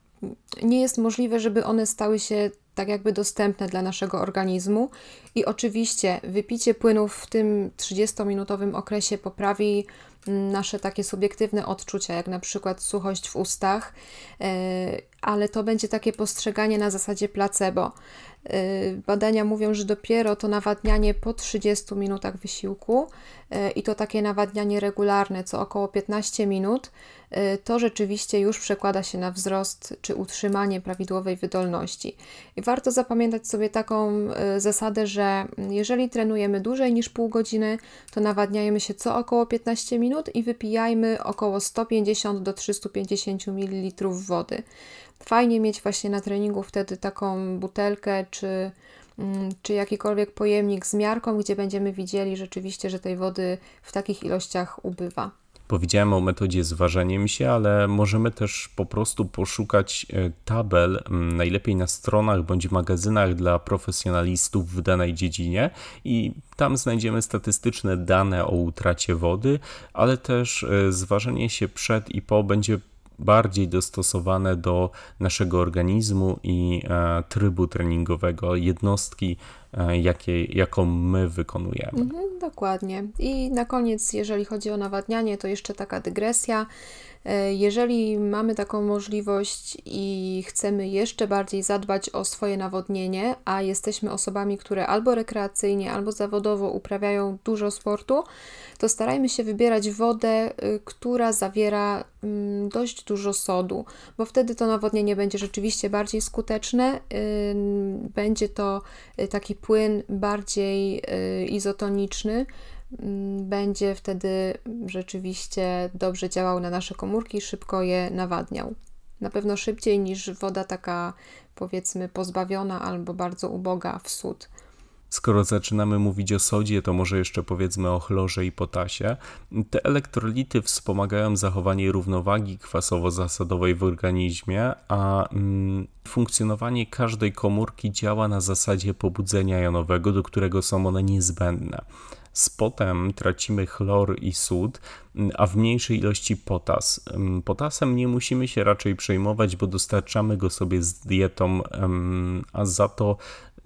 nie 0.62 0.80
jest 0.80 0.98
możliwe, 0.98 1.40
żeby 1.40 1.64
one 1.64 1.87
stały 1.87 2.18
się 2.18 2.50
tak 2.74 2.88
jakby 2.88 3.12
dostępne 3.12 3.66
dla 3.66 3.82
naszego 3.82 4.20
organizmu. 4.20 4.90
I 5.35 5.44
oczywiście 5.44 6.20
wypicie 6.24 6.74
płynów 6.74 7.16
w 7.16 7.26
tym 7.26 7.70
30-minutowym 7.76 8.74
okresie 8.74 9.18
poprawi 9.18 9.87
nasze 10.27 10.79
takie 10.79 11.05
subiektywne 11.05 11.67
odczucia, 11.67 12.15
jak 12.15 12.27
na 12.27 12.41
przykład 12.41 12.83
suchość 12.83 13.29
w 13.29 13.37
ustach, 13.37 13.93
e, 14.41 14.47
ale 15.23 15.49
to 15.49 15.62
będzie 15.62 15.89
takie 15.89 16.12
postrzeganie 16.12 16.79
na 16.79 16.91
zasadzie 16.91 17.29
placebo. 17.29 17.93
Y, 18.54 19.02
badania 19.06 19.44
mówią, 19.44 19.74
że 19.74 19.85
dopiero 19.85 20.37
to 20.37 20.48
nawadnianie 20.48 21.14
po 21.14 21.32
30 21.32 21.94
minutach 21.94 22.37
wysiłku 22.37 23.06
y, 23.06 23.70
i 23.70 23.82
to 23.82 23.94
takie 23.94 24.22
nawadnianie 24.22 24.80
regularne, 24.80 25.44
co 25.44 25.61
około 25.61 25.88
15 25.88 26.46
minut, 26.46 26.90
y, 27.32 27.59
to 27.64 27.78
rzeczywiście 27.78 28.40
już 28.40 28.59
przekłada 28.59 29.02
się 29.02 29.18
na 29.18 29.30
wzrost 29.30 29.96
czy 30.00 30.14
utrzymanie 30.14 30.80
prawidłowej 30.80 31.37
wydolności. 31.37 32.16
I 32.56 32.62
warto 32.62 32.92
zapamiętać 32.92 33.48
sobie 33.48 33.70
taką 33.70 34.12
zasadę, 34.56 35.06
że 35.06 35.44
jeżeli 35.70 36.11
trenujemy 36.11 36.61
dłużej 36.61 36.92
niż 36.92 37.09
pół 37.09 37.28
godziny, 37.28 37.78
to 38.12 38.20
nawadniajmy 38.20 38.80
się 38.80 38.94
co 38.94 39.16
około 39.16 39.46
15 39.46 39.98
minut 39.98 40.35
i 40.35 40.42
wypijajmy 40.42 41.24
około 41.24 41.61
150 41.61 42.42
do 42.42 42.52
350 42.52 43.48
ml 43.48 44.09
wody. 44.09 44.62
Fajnie 45.29 45.61
mieć 45.61 45.83
właśnie 45.83 46.11
na 46.11 46.21
treningu 46.21 46.62
wtedy 46.62 46.97
taką 46.97 47.59
butelkę 47.59 48.25
czy, 48.31 48.71
mm, 49.19 49.49
czy 49.62 49.73
jakikolwiek 49.73 50.35
pojemnik 50.35 50.87
z 50.87 50.95
miarką, 50.95 51.39
gdzie 51.39 51.57
będziemy 51.57 51.93
widzieli 51.93 52.37
rzeczywiście, 52.37 52.91
że 52.91 52.99
tej 52.99 53.17
wody 53.17 53.59
w 53.83 53.93
takich 53.93 54.23
ilościach 54.23 54.85
ubywa. 54.85 55.31
Powiedziałem 55.69 56.12
o 56.12 56.21
metodzie 56.21 56.65
z 56.65 56.73
ważeniem 56.73 57.29
się, 57.29 57.51
ale 57.51 57.89
możemy 57.89 58.31
też 58.31 58.71
po 58.77 58.87
prostu 58.87 59.25
poszukać 59.25 60.07
e, 60.12 60.31
tabel, 60.45 61.03
mm, 61.11 61.37
najlepiej 61.37 61.77
na 61.77 61.87
stronach 61.87 62.43
bądź 62.43 62.71
magazynach 62.71 63.35
dla 63.35 63.59
profesjonalistów 63.59 64.71
w 64.71 64.83
danej 64.83 65.15
dziedzinie 65.15 65.71
i 66.05 66.33
tam 66.57 66.77
znajdziemy 66.77 67.23
statystyczne 67.23 67.97
dane 67.97 68.45
o 68.45 68.51
utracie 68.51 69.15
wody, 69.15 69.59
ale 69.93 70.17
też 70.19 70.62
e, 70.62 70.93
zważenie 70.93 71.51
się 71.51 71.69
przed 71.69 72.09
i 72.09 72.23
po 72.23 72.43
będzie 72.43 72.79
bardziej 73.18 73.68
dostosowane 73.68 74.57
do 74.57 74.90
naszego 75.20 75.61
organizmu 75.61 76.38
i 76.42 76.83
e, 76.88 77.22
trybu 77.29 77.66
treningowego, 77.66 78.57
jednostki, 78.57 79.37
e, 79.72 79.98
jakie, 79.98 80.44
jaką 80.44 80.85
my 80.85 81.29
wykonujemy. 81.29 82.00
Mhm, 82.00 82.38
dokładnie. 82.40 83.05
I 83.18 83.50
na 83.50 83.64
koniec, 83.64 84.12
jeżeli 84.12 84.44
chodzi 84.44 84.70
o 84.70 84.76
nawadnianie, 84.76 85.38
to 85.38 85.48
jeszcze 85.48 85.74
taka 85.74 86.00
dygresja. 86.00 86.66
E, 87.27 87.55
jeżeli 87.55 88.19
mamy 88.19 88.55
taką 88.55 88.83
możliwość 88.83 89.77
i 89.85 90.45
chcemy 90.47 90.89
jeszcze 90.89 91.27
bardziej 91.27 91.62
zadbać 91.62 92.11
o 92.11 92.25
swoje 92.25 92.57
nawodnienie, 92.57 93.35
a 93.45 93.62
jesteśmy 93.62 94.12
osobami, 94.12 94.59
które 94.59 94.87
albo 94.87 95.15
rekreacyjnie, 95.15 95.93
albo 95.93 96.12
zawodowo 96.12 96.71
uprawiają 96.71 97.39
dużo 97.45 97.71
sportu, 97.71 98.25
to 98.79 98.89
starajmy 98.89 99.29
się 99.29 99.45
wybierać 99.45 99.91
wodę, 99.91 100.53
y, 100.65 100.81
która 100.85 101.33
zawiera 101.33 102.05
mm, 102.23 102.69
dość 102.69 103.05
dużo 103.05 103.33
sodu, 103.33 103.85
bo 104.19 104.25
wtedy 104.25 104.55
to 104.55 104.67
nawodnienie 104.67 105.17
będzie 105.17 105.39
rzeczywiście 105.39 105.91
bardziej 105.91 106.21
skuteczne. 106.21 107.01
Będzie 108.15 108.49
to 108.49 108.83
y, 109.21 109.29
taki 109.29 109.55
płyn 109.55 110.03
bardziej 110.09 111.03
y, 111.43 111.47
izotoniczny, 111.47 112.47
będzie 113.40 113.94
wtedy 113.94 114.59
rzeczywiście 114.87 115.90
dobrze 115.94 116.31
działał 116.31 116.61
na 116.61 116.70
nasze 116.70 116.94
komórki, 116.94 117.40
szybko 117.40 117.83
je 117.83 118.11
nawadniał. 118.11 118.75
Na 119.20 119.31
pewno 119.31 119.57
szybciej 119.57 119.99
niż 119.99 120.31
woda 120.31 120.64
taka, 120.64 121.12
powiedzmy, 121.55 122.09
pozbawiona 122.09 122.81
albo 122.81 123.14
bardzo 123.14 123.49
uboga 123.49 123.99
w 123.99 124.09
sód. 124.09 124.49
Skoro 125.11 125.44
zaczynamy 125.44 125.99
mówić 125.99 126.33
o 126.33 126.38
sodzie, 126.38 126.83
to 126.83 126.92
może 126.92 127.18
jeszcze 127.18 127.42
powiedzmy 127.42 127.90
o 127.90 128.01
chlorze 128.01 128.46
i 128.46 128.53
potasie. 128.53 129.16
Te 129.70 129.85
elektrolity 129.85 130.62
wspomagają 130.62 131.37
zachowanie 131.37 131.92
równowagi 131.92 132.59
kwasowo-zasadowej 132.59 133.75
w 133.75 133.83
organizmie, 133.83 134.72
a 134.88 135.29
mm, 135.29 135.87
funkcjonowanie 136.09 136.87
każdej 136.87 137.33
komórki 137.33 137.92
działa 137.92 138.29
na 138.29 138.40
zasadzie 138.40 138.94
pobudzenia 138.94 139.59
jonowego, 139.59 140.12
do 140.12 140.22
którego 140.22 140.62
są 140.62 140.87
one 140.87 141.03
niezbędne. 141.03 141.85
Z 142.37 142.51
potem 142.51 143.12
tracimy 143.12 143.66
chlor 143.66 144.16
i 144.22 144.32
sód, 144.32 144.80
a 145.34 145.47
w 145.47 145.57
mniejszej 145.57 145.99
ilości 145.99 146.37
potas. 146.37 147.01
Potasem 147.45 147.97
nie 147.97 148.09
musimy 148.09 148.49
się 148.49 148.64
raczej 148.64 148.97
przejmować, 148.97 149.57
bo 149.57 149.66
dostarczamy 149.66 150.37
go 150.37 150.51
sobie 150.51 150.82
z 150.82 150.95
dietą, 150.95 151.62
a 152.53 152.64
za 152.64 152.89
to 152.89 153.16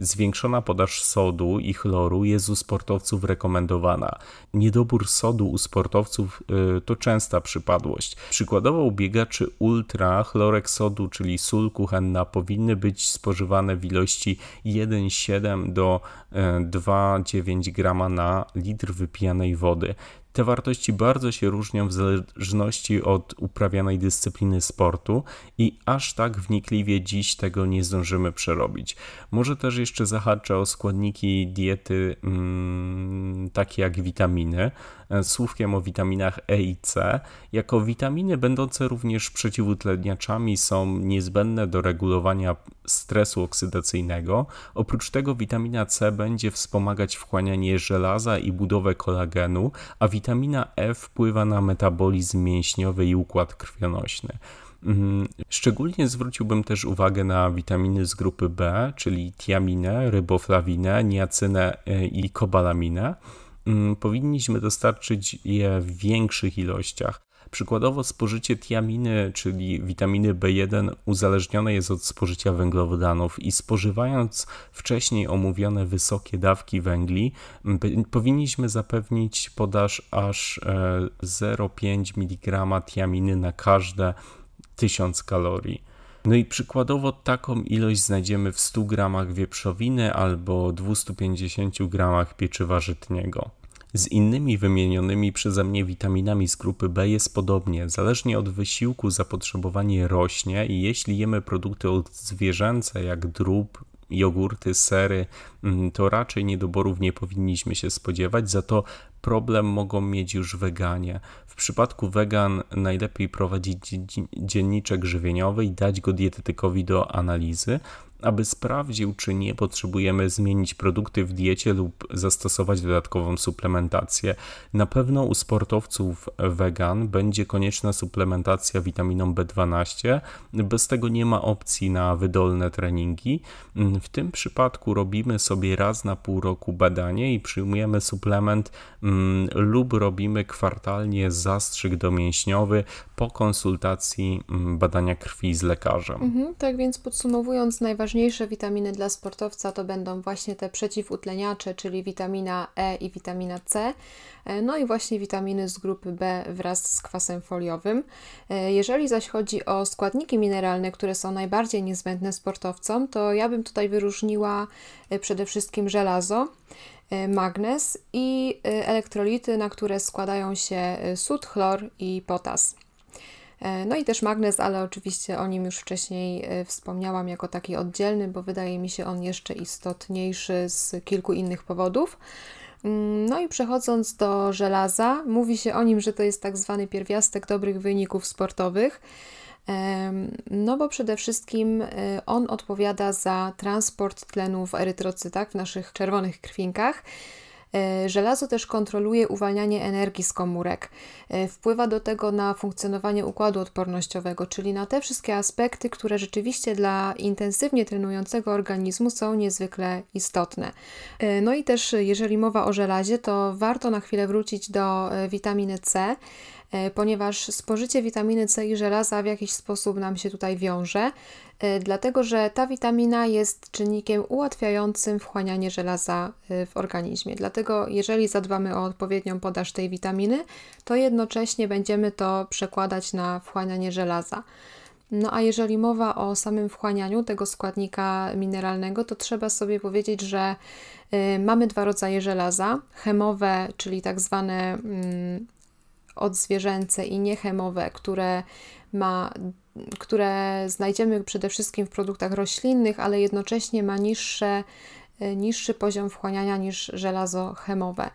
Zwiększona 0.00 0.62
podaż 0.62 1.02
sodu 1.02 1.58
i 1.58 1.74
chloru 1.74 2.24
jest 2.24 2.48
u 2.48 2.56
sportowców 2.56 3.24
rekomendowana. 3.24 4.18
Niedobór 4.54 5.08
sodu 5.08 5.48
u 5.50 5.58
sportowców 5.58 6.42
y, 6.78 6.80
to 6.80 6.96
częsta 6.96 7.40
przypadłość. 7.40 8.16
Przykładowo 8.30 8.82
u 8.82 8.92
biegaczy 8.92 9.46
ultra 9.58 10.22
chlorek 10.22 10.70
sodu, 10.70 11.08
czyli 11.08 11.38
sól 11.38 11.70
kuchenna, 11.70 12.24
powinny 12.24 12.76
być 12.76 13.10
spożywane 13.10 13.76
w 13.76 13.84
ilości 13.84 14.38
1,7 14.66 15.72
do 15.72 16.00
2,9 16.32 17.68
y, 17.68 17.72
grama 17.72 18.08
na 18.08 18.44
litr 18.54 18.92
wypijanej 18.92 19.56
wody. 19.56 19.94
Te 20.32 20.44
wartości 20.44 20.92
bardzo 20.92 21.32
się 21.32 21.50
różnią 21.50 21.88
w 21.88 21.92
zależności 21.92 23.02
od 23.02 23.34
uprawianej 23.38 23.98
dyscypliny 23.98 24.60
sportu 24.60 25.24
i 25.58 25.78
aż 25.86 26.14
tak 26.14 26.40
wnikliwie 26.40 27.00
dziś 27.00 27.36
tego 27.36 27.66
nie 27.66 27.84
zdążymy 27.84 28.32
przerobić. 28.32 28.96
Może 29.30 29.56
też 29.56 29.76
jeszcze 29.76 30.06
zahaczę 30.06 30.58
o 30.58 30.66
składniki 30.66 31.46
diety 31.46 32.16
mm, 32.24 33.50
takie 33.50 33.82
jak 33.82 34.02
witaminy. 34.02 34.70
E, 35.10 35.24
słówkiem 35.24 35.74
o 35.74 35.80
witaminach 35.80 36.38
E 36.48 36.62
i 36.62 36.76
C. 36.82 37.20
Jako 37.52 37.80
witaminy 37.80 38.36
będące 38.36 38.88
również 38.88 39.30
przeciwutleniaczami 39.30 40.56
są 40.56 40.98
niezbędne 40.98 41.66
do 41.66 41.82
regulowania 41.82 42.56
stresu 42.86 43.42
oksydacyjnego. 43.42 44.46
Oprócz 44.74 45.10
tego 45.10 45.34
witamina 45.34 45.86
C 45.86 46.12
będzie 46.12 46.50
wspomagać 46.50 47.16
wchłanianie 47.16 47.78
żelaza 47.78 48.38
i 48.38 48.52
budowę 48.52 48.94
kolagenu, 48.94 49.72
a 49.98 50.08
witamina 50.08 50.19
E 50.76 50.94
wpływa 50.94 51.44
na 51.44 51.60
metabolizm 51.60 52.44
mięśniowy 52.44 53.06
i 53.06 53.14
układ 53.14 53.54
krwionośny. 53.54 54.38
Mhm. 54.82 55.28
Szczególnie 55.48 56.08
zwróciłbym 56.08 56.64
też 56.64 56.84
uwagę 56.84 57.24
na 57.24 57.50
witaminy 57.50 58.06
z 58.06 58.14
grupy 58.14 58.48
B, 58.48 58.92
czyli 58.96 59.32
tiaminę, 59.32 60.10
ryboflawinę, 60.10 61.04
niacynę 61.04 61.76
e, 61.86 62.06
i 62.06 62.30
kobalaminę. 62.30 63.14
Mm, 63.66 63.96
powinniśmy 63.96 64.60
dostarczyć 64.60 65.38
je 65.44 65.80
w 65.80 65.96
większych 65.96 66.58
ilościach. 66.58 67.29
Przykładowo 67.50 68.04
spożycie 68.04 68.56
tiaminy, 68.56 69.32
czyli 69.34 69.82
witaminy 69.82 70.34
B1, 70.34 70.90
uzależnione 71.04 71.74
jest 71.74 71.90
od 71.90 72.04
spożycia 72.04 72.52
węglowodanów 72.52 73.42
i 73.42 73.52
spożywając 73.52 74.46
wcześniej 74.72 75.28
omówione 75.28 75.86
wysokie 75.86 76.38
dawki 76.38 76.80
węgli, 76.80 77.32
powinniśmy 78.10 78.68
zapewnić 78.68 79.50
podaż 79.50 80.02
aż 80.10 80.60
0,5 81.22 82.12
e, 82.16 82.20
mg 82.20 82.80
tiaminy 82.86 83.36
na 83.36 83.52
każde 83.52 84.14
1000 84.76 85.22
kalorii. 85.22 85.82
No 86.24 86.34
i 86.34 86.44
przykładowo 86.44 87.12
taką 87.12 87.62
ilość 87.62 88.00
znajdziemy 88.00 88.52
w 88.52 88.60
100 88.60 88.82
gramach 88.82 89.32
wieprzowiny 89.32 90.14
albo 90.14 90.72
250 90.72 91.82
gramach 91.82 92.36
pieczywa 92.36 92.80
żytniego. 92.80 93.59
Z 93.94 94.08
innymi 94.08 94.58
wymienionymi 94.58 95.32
przeze 95.32 95.64
mnie 95.64 95.84
witaminami 95.84 96.48
z 96.48 96.56
grupy 96.56 96.88
B 96.88 97.08
jest 97.08 97.34
podobnie. 97.34 97.88
Zależnie 97.88 98.38
od 98.38 98.48
wysiłku 98.48 99.10
zapotrzebowanie 99.10 100.08
rośnie 100.08 100.66
i 100.66 100.82
jeśli 100.82 101.18
jemy 101.18 101.42
produkty 101.42 101.90
odzwierzęce 101.90 103.04
jak 103.04 103.26
drób, 103.26 103.84
jogurty, 104.10 104.74
sery, 104.74 105.26
mm, 105.64 105.90
to 105.90 106.08
raczej 106.08 106.44
niedoborów 106.44 107.00
nie 107.00 107.12
powinniśmy 107.12 107.74
się 107.74 107.90
spodziewać, 107.90 108.50
za 108.50 108.62
to 108.62 108.84
problem 109.20 109.66
mogą 109.66 110.00
mieć 110.00 110.34
już 110.34 110.56
weganie. 110.56 111.20
W 111.46 111.54
przypadku 111.54 112.10
wegan 112.10 112.62
najlepiej 112.76 113.28
prowadzić 113.28 113.94
dzienniczek 114.36 115.04
żywieniowy 115.04 115.64
i 115.64 115.70
dać 115.70 116.00
go 116.00 116.12
dietetykowi 116.12 116.84
do 116.84 117.14
analizy, 117.14 117.80
aby 118.22 118.44
sprawdził, 118.44 119.14
czy 119.14 119.34
nie 119.34 119.54
potrzebujemy 119.54 120.30
zmienić 120.30 120.74
produkty 120.74 121.24
w 121.24 121.32
diecie 121.32 121.72
lub 121.72 122.06
zastosować 122.10 122.80
dodatkową 122.80 123.36
suplementację. 123.36 124.34
Na 124.74 124.86
pewno 124.86 125.24
u 125.24 125.34
sportowców 125.34 126.28
wegan 126.38 127.08
będzie 127.08 127.46
konieczna 127.46 127.92
suplementacja 127.92 128.80
witaminą 128.80 129.34
B12. 129.34 130.20
Bez 130.52 130.88
tego 130.88 131.08
nie 131.08 131.26
ma 131.26 131.42
opcji 131.42 131.90
na 131.90 132.16
wydolne 132.16 132.70
treningi. 132.70 133.40
W 134.00 134.08
tym 134.08 134.32
przypadku 134.32 134.94
robimy 134.94 135.38
sobie 135.38 135.76
raz 135.76 136.04
na 136.04 136.16
pół 136.16 136.40
roku 136.40 136.72
badanie 136.72 137.34
i 137.34 137.40
przyjmujemy 137.40 138.00
suplement 138.00 138.72
mm, 139.02 139.48
lub 139.54 139.92
robimy 139.92 140.44
kwartalnie 140.44 141.30
zastrzyk 141.30 141.96
domięśniowy 141.96 142.84
po 143.16 143.30
konsultacji 143.30 144.42
mm, 144.50 144.78
badania 144.78 145.16
krwi 145.16 145.54
z 145.54 145.62
lekarzem. 145.62 146.22
Mhm, 146.22 146.54
tak 146.54 146.76
więc 146.76 146.98
podsumowując, 146.98 147.80
najważniejsze 147.80 148.09
witaminy 148.48 148.92
dla 148.92 149.08
sportowca 149.08 149.72
to 149.72 149.84
będą 149.84 150.20
właśnie 150.20 150.56
te 150.56 150.68
przeciwutleniacze, 150.68 151.74
czyli 151.74 152.02
witamina 152.02 152.68
E 152.76 152.96
i 152.96 153.10
witamina 153.10 153.60
C, 153.64 153.94
e, 154.44 154.62
no 154.62 154.76
i 154.76 154.86
właśnie 154.86 155.18
witaminy 155.18 155.68
z 155.68 155.78
grupy 155.78 156.12
B 156.12 156.44
wraz 156.48 156.94
z 156.94 157.02
kwasem 157.02 157.42
foliowym. 157.42 158.04
E, 158.48 158.72
jeżeli 158.72 159.08
zaś 159.08 159.28
chodzi 159.28 159.64
o 159.64 159.86
składniki 159.86 160.38
mineralne, 160.38 160.92
które 160.92 161.14
są 161.14 161.32
najbardziej 161.32 161.82
niezbędne 161.82 162.32
sportowcom, 162.32 163.08
to 163.08 163.32
ja 163.32 163.48
bym 163.48 163.64
tutaj 163.64 163.88
wyróżniła 163.88 164.66
e, 165.10 165.18
przede 165.18 165.46
wszystkim 165.46 165.88
żelazo. 165.88 166.48
Magnez 167.28 167.98
i 168.12 168.60
elektrolity, 168.62 169.56
na 169.56 169.70
które 169.70 170.00
składają 170.00 170.54
się 170.54 170.98
sód, 171.16 171.46
chlor 171.46 171.90
i 171.98 172.22
potas. 172.26 172.76
E, 173.60 173.84
no 173.84 173.96
i 173.96 174.04
też 174.04 174.22
magnez, 174.22 174.60
ale 174.60 174.82
oczywiście 174.82 175.38
o 175.38 175.46
nim 175.46 175.64
już 175.64 175.78
wcześniej 175.78 176.44
e, 176.44 176.64
wspomniałam 176.64 177.28
jako 177.28 177.48
taki 177.48 177.76
oddzielny, 177.76 178.28
bo 178.28 178.42
wydaje 178.42 178.78
mi 178.78 178.88
się 178.88 179.06
on 179.06 179.22
jeszcze 179.22 179.54
istotniejszy 179.54 180.68
z 180.68 181.04
kilku 181.04 181.32
innych 181.32 181.62
powodów. 181.62 182.18
Mm, 182.84 183.26
no 183.26 183.40
i 183.40 183.48
przechodząc 183.48 184.16
do 184.16 184.52
żelaza, 184.52 185.22
mówi 185.26 185.58
się 185.58 185.74
o 185.74 185.82
nim, 185.82 186.00
że 186.00 186.12
to 186.12 186.22
jest 186.22 186.42
tak 186.42 186.56
zwany 186.56 186.86
pierwiastek 186.86 187.46
dobrych 187.46 187.80
wyników 187.80 188.26
sportowych. 188.26 189.00
No 190.50 190.76
bo 190.76 190.88
przede 190.88 191.16
wszystkim 191.16 191.82
e, 191.82 191.88
on 192.26 192.46
odpowiada 192.50 193.12
za 193.12 193.52
transport 193.56 194.26
tlenu 194.26 194.66
w 194.66 194.74
erytrocytach, 194.74 195.50
w 195.50 195.54
naszych 195.54 195.92
czerwonych 195.92 196.40
krwinkach. 196.40 197.02
E, 197.74 198.08
żelazo 198.08 198.48
też 198.48 198.66
kontroluje 198.66 199.28
uwalnianie 199.28 199.84
energii 199.84 200.24
z 200.24 200.32
komórek. 200.32 200.90
E, 201.28 201.48
wpływa 201.48 201.86
do 201.86 202.00
tego 202.00 202.32
na 202.32 202.54
funkcjonowanie 202.54 203.26
układu 203.26 203.60
odpornościowego, 203.60 204.46
czyli 204.46 204.72
na 204.72 204.86
te 204.86 205.00
wszystkie 205.00 205.36
aspekty, 205.36 205.90
które 205.90 206.18
rzeczywiście 206.18 206.74
dla 206.74 207.14
intensywnie 207.18 207.84
trenującego 207.84 208.52
organizmu 208.52 209.10
są 209.10 209.34
niezwykle 209.34 210.02
istotne. 210.14 210.72
E, 211.18 211.40
no 211.40 211.54
i 211.54 211.64
też, 211.64 211.94
jeżeli 211.98 212.38
mowa 212.38 212.64
o 212.64 212.72
żelazie, 212.72 213.18
to 213.18 213.54
warto 213.56 213.90
na 213.90 214.00
chwilę 214.00 214.26
wrócić 214.26 214.70
do 214.70 215.10
witaminy 215.28 215.78
C 215.78 216.16
ponieważ 216.94 217.44
spożycie 217.44 218.02
witaminy 218.02 218.46
C 218.46 218.66
i 218.66 218.76
żelaza 218.76 219.22
w 219.22 219.26
jakiś 219.26 219.52
sposób 219.52 219.96
nam 219.96 220.16
się 220.16 220.30
tutaj 220.30 220.56
wiąże. 220.56 221.12
E, 221.60 221.80
dlatego 221.80 222.24
że 222.24 222.50
ta 222.54 222.66
witamina 222.66 223.26
jest 223.26 223.70
czynnikiem 223.70 224.24
ułatwiającym 224.28 225.18
wchłanianie 225.18 225.70
żelaza 225.70 226.32
e, 226.50 226.66
w 226.66 226.76
organizmie. 226.76 227.34
Dlatego, 227.34 227.88
jeżeli 227.88 228.28
zadbamy 228.28 228.76
o 228.76 228.84
odpowiednią 228.84 229.40
podaż 229.40 229.72
tej 229.72 229.88
witaminy, 229.88 230.44
to 230.84 230.94
jednocześnie 230.94 231.68
będziemy 231.68 232.12
to 232.12 232.46
przekładać 232.50 233.12
na 233.12 233.40
wchłanianie 233.40 233.92
żelaza. 233.92 234.42
No 235.10 235.34
a 235.34 235.40
jeżeli 235.40 235.78
mowa 235.78 236.14
o 236.14 236.36
samym 236.36 236.68
wchłanianiu 236.68 237.22
tego 237.22 237.46
składnika 237.46 238.30
mineralnego, 238.36 239.04
to 239.04 239.16
trzeba 239.16 239.48
sobie 239.48 239.80
powiedzieć, 239.80 240.20
że 240.20 240.56
mamy 241.38 241.66
dwa 241.66 241.84
rodzaje 241.84 242.20
żelaza: 242.20 242.78
chemowe, 242.94 243.68
czyli 243.76 244.02
tak 244.02 244.20
zwane 244.20 244.72
mm, 244.72 245.46
odzwierzęce 246.16 247.04
i 247.04 247.18
niechemowe, 247.18 247.90
które 247.94 248.42
ma, 248.92 249.34
które 249.98 250.64
znajdziemy 250.66 251.24
przede 251.24 251.48
wszystkim 251.48 251.86
w 251.86 251.90
produktach 251.90 252.32
roślinnych, 252.32 253.00
ale 253.00 253.20
jednocześnie 253.20 253.82
ma 253.82 253.96
niższe, 253.96 254.64
niższy 255.36 255.74
poziom 255.74 256.10
wchłaniania 256.10 256.56
niż 256.56 256.90
żelazo 256.94 257.54
chemowe. 257.54 258.10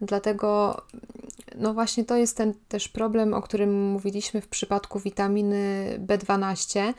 Dlatego 0.00 0.82
no 1.54 1.74
właśnie 1.74 2.04
to 2.04 2.16
jest 2.16 2.36
ten 2.36 2.54
też 2.68 2.88
problem, 2.88 3.34
o 3.34 3.42
którym 3.42 3.90
mówiliśmy 3.90 4.40
w 4.40 4.48
przypadku 4.48 5.00
witaminy 5.00 5.86
B12, 6.06 6.94